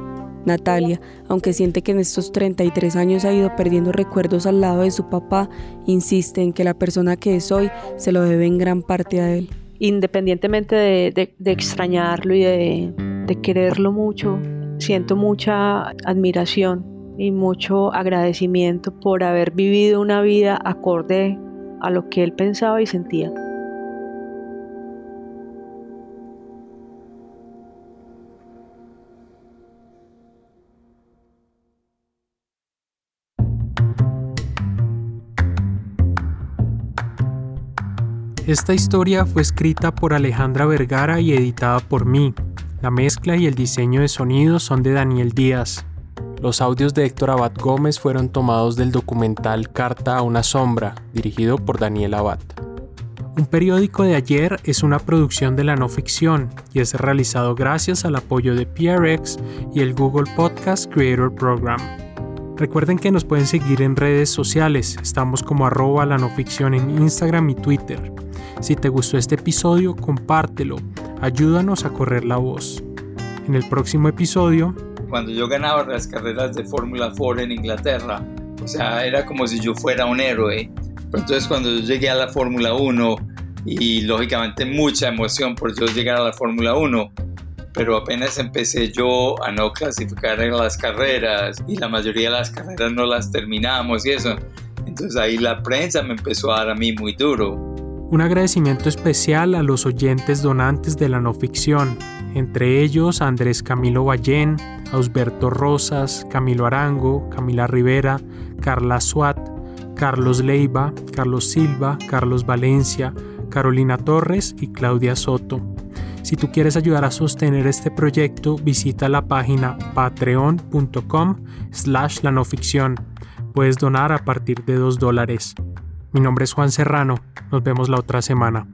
Natalia, 0.47 1.03
aunque 1.29 1.53
siente 1.53 1.83
que 1.83 1.93
en 1.93 1.99
estos 1.99 2.33
33 2.33 2.97
años 2.97 3.27
ha 3.27 3.33
ido 3.35 3.55
perdiendo 3.57 3.93
recuerdos 3.93 4.47
al 4.47 4.63
lado 4.63 4.85
de 4.85 4.91
su 4.91 5.11
papá, 5.11 5.51
insiste 5.87 6.41
en 6.41 6.55
que 6.55 6.65
la 6.65 6.73
persona 6.73 7.17
que 7.17 7.37
es 7.37 7.53
hoy 7.53 7.71
se 7.99 8.11
lo 8.11 8.23
debe 8.23 8.47
en 8.47 8.57
gran 8.57 8.81
parte 8.81 9.21
a 9.21 9.37
él. 9.37 9.51
Independientemente 9.81 10.77
de, 10.77 11.35
extrañarlo 11.45 12.35
y 12.35 12.41
de, 12.41 13.39
quererlo 13.43 13.93
mucho, 13.93 14.39
siento 14.79 15.15
mucha 15.15 15.91
admiración 16.07 16.92
y 17.19 17.31
mucho 17.31 17.93
agradecimiento 17.93 18.93
por 18.93 19.23
haber 19.23 19.53
vivido 19.53 20.01
una 20.01 20.23
vida 20.23 20.59
acorde 20.65 21.39
a 21.81 21.91
lo 21.91 22.09
que 22.09 22.23
él 22.23 22.33
pensaba 22.33 22.81
y 22.81 22.87
sentía. 22.87 23.33
Esta 38.47 38.75
historia 38.75 39.25
fue 39.25 39.41
escrita 39.41 39.95
por 39.95 40.13
Alejandra 40.13 40.67
Vergara 40.67 41.21
y 41.21 41.33
editada 41.33 41.79
por 41.79 42.07
mí. 42.07 42.35
La 42.81 42.91
mezcla 42.91 43.37
y 43.37 43.47
el 43.47 43.55
diseño 43.55 44.01
de 44.01 44.09
sonido 44.09 44.59
son 44.59 44.83
de 44.83 44.93
Daniel 44.93 45.31
Díaz. 45.31 45.87
Los 46.43 46.61
audios 46.61 46.93
de 46.93 47.05
Héctor 47.05 47.31
Abad 47.31 47.53
Gómez 47.55 48.01
fueron 48.01 48.29
tomados 48.29 48.75
del 48.75 48.91
documental 48.91 49.71
Carta 49.71 50.17
a 50.17 50.23
una 50.23 50.43
sombra, 50.43 50.97
dirigido 51.13 51.57
por 51.57 51.79
Daniel 51.79 52.15
Abad. 52.15 52.41
Un 53.37 53.47
periódico 53.47 54.03
de 54.03 54.17
ayer 54.17 54.59
es 54.65 54.83
una 54.83 54.99
producción 54.99 55.55
de 55.55 55.63
la 55.63 55.77
no 55.77 55.89
ficción 55.89 56.51
y 56.73 56.81
es 56.81 56.95
realizado 56.95 57.55
gracias 57.55 58.05
al 58.05 58.17
apoyo 58.17 58.57
de 58.57 58.67
PRX 58.67 59.39
y 59.73 59.83
el 59.83 59.95
Google 59.95 60.29
Podcast 60.35 60.93
Creator 60.93 61.33
Program. 61.33 61.79
Recuerden 62.57 62.99
que 62.99 63.13
nos 63.13 63.25
pueden 63.25 63.47
seguir 63.47 63.81
en 63.81 63.95
redes 63.95 64.29
sociales, 64.29 64.99
estamos 65.01 65.45
como 65.45 65.69
arroba 65.69 66.07
la 66.07 66.19
no 66.19 66.29
ficción 66.29 66.75
en 66.75 66.91
Instagram 66.91 67.51
y 67.51 67.55
Twitter. 67.55 68.13
Si 68.61 68.75
te 68.75 68.89
gustó 68.89 69.17
este 69.17 69.37
episodio, 69.37 69.95
compártelo, 69.95 70.75
ayúdanos 71.21 71.85
a 71.85 71.91
correr 71.91 72.25
la 72.25 72.39
voz. 72.39 72.83
En 73.47 73.55
el 73.55 73.69
próximo 73.69 74.09
episodio 74.09 74.75
cuando 75.13 75.31
yo 75.31 75.47
ganaba 75.47 75.85
las 75.85 76.07
carreras 76.07 76.57
de 76.57 76.65
Fórmula 76.65 77.13
4 77.15 77.43
en 77.43 77.53
Inglaterra, 77.53 78.25
o 78.63 78.67
sea, 78.67 79.05
era 79.05 79.27
como 79.27 79.47
si 79.47 79.61
yo 79.61 79.75
fuera 79.75 80.07
un 80.07 80.21
héroe. 80.21 80.71
Pero 81.11 81.19
entonces 81.19 81.47
cuando 81.47 81.69
yo 81.69 81.81
llegué 81.81 82.09
a 82.09 82.15
la 82.15 82.29
Fórmula 82.29 82.73
1, 82.73 83.17
y 83.67 84.01
lógicamente 84.01 84.65
mucha 84.65 85.09
emoción 85.09 85.55
por 85.55 85.79
yo 85.79 85.85
llegar 85.85 86.17
a 86.17 86.25
la 86.25 86.33
Fórmula 86.33 86.75
1, 86.75 87.13
pero 87.75 87.99
apenas 87.99 88.39
empecé 88.39 88.91
yo 88.91 89.35
a 89.45 89.53
no 89.53 89.71
clasificar 89.71 90.41
en 90.41 90.57
las 90.57 90.79
carreras 90.79 91.63
y 91.69 91.77
la 91.77 91.91
mayoría 91.91 92.31
de 92.31 92.39
las 92.39 92.49
carreras 92.49 92.91
no 92.91 93.05
las 93.05 93.31
terminamos 93.31 94.07
y 94.07 94.13
eso, 94.13 94.35
entonces 94.87 95.15
ahí 95.21 95.37
la 95.37 95.63
prensa 95.63 96.03
me 96.03 96.15
empezó 96.15 96.51
a 96.53 96.61
dar 96.61 96.71
a 96.71 96.75
mí 96.75 96.95
muy 96.95 97.13
duro. 97.13 97.72
Un 98.13 98.21
agradecimiento 98.21 98.91
especial 98.91 99.55
a 99.55 99.63
los 99.63 99.87
oyentes 99.87 100.43
donantes 100.43 100.99
de 100.99 101.09
la 101.09 101.19
no 101.19 101.33
ficción, 101.33 101.97
entre 102.35 102.83
ellos 102.83 103.23
Andrés 103.23 103.63
Camilo 103.63 104.05
Ballén, 104.05 104.59
Ausberto 104.93 105.49
Rosas, 105.49 106.27
Camilo 106.29 106.67
Arango, 106.67 107.31
Camila 107.31 107.67
Rivera, 107.67 108.21
Carla 108.61 109.01
Suat, 109.01 109.39
Carlos 109.97 110.45
Leiva, 110.45 110.93
Carlos 111.17 111.51
Silva, 111.51 111.97
Carlos 112.07 112.45
Valencia, 112.45 113.15
Carolina 113.49 113.97
Torres 113.97 114.55
y 114.61 114.67
Claudia 114.73 115.17
Soto. 115.17 115.63
Si 116.21 116.37
tú 116.37 116.53
quieres 116.53 116.77
ayudar 116.77 117.07
a 117.07 117.11
sostener 117.11 117.67
este 117.67 117.91
proyecto, 117.91 118.57
visita 118.57 119.09
la 119.09 119.27
página 119.27 119.79
patreon.com 119.95 121.37
slash 121.71 122.21
la 122.21 122.31
no 122.31 122.45
ficción. 122.45 122.95
Puedes 123.55 123.79
donar 123.79 124.13
a 124.13 124.23
partir 124.23 124.63
de 124.67 124.75
2 124.75 124.99
dólares. 124.99 125.55
Mi 126.13 126.21
nombre 126.21 126.45
es 126.45 126.53
Juan 126.53 126.71
Serrano. 126.71 127.15
Nos 127.51 127.63
vemos 127.63 127.89
la 127.89 127.99
otra 127.99 128.21
semana. 128.21 128.67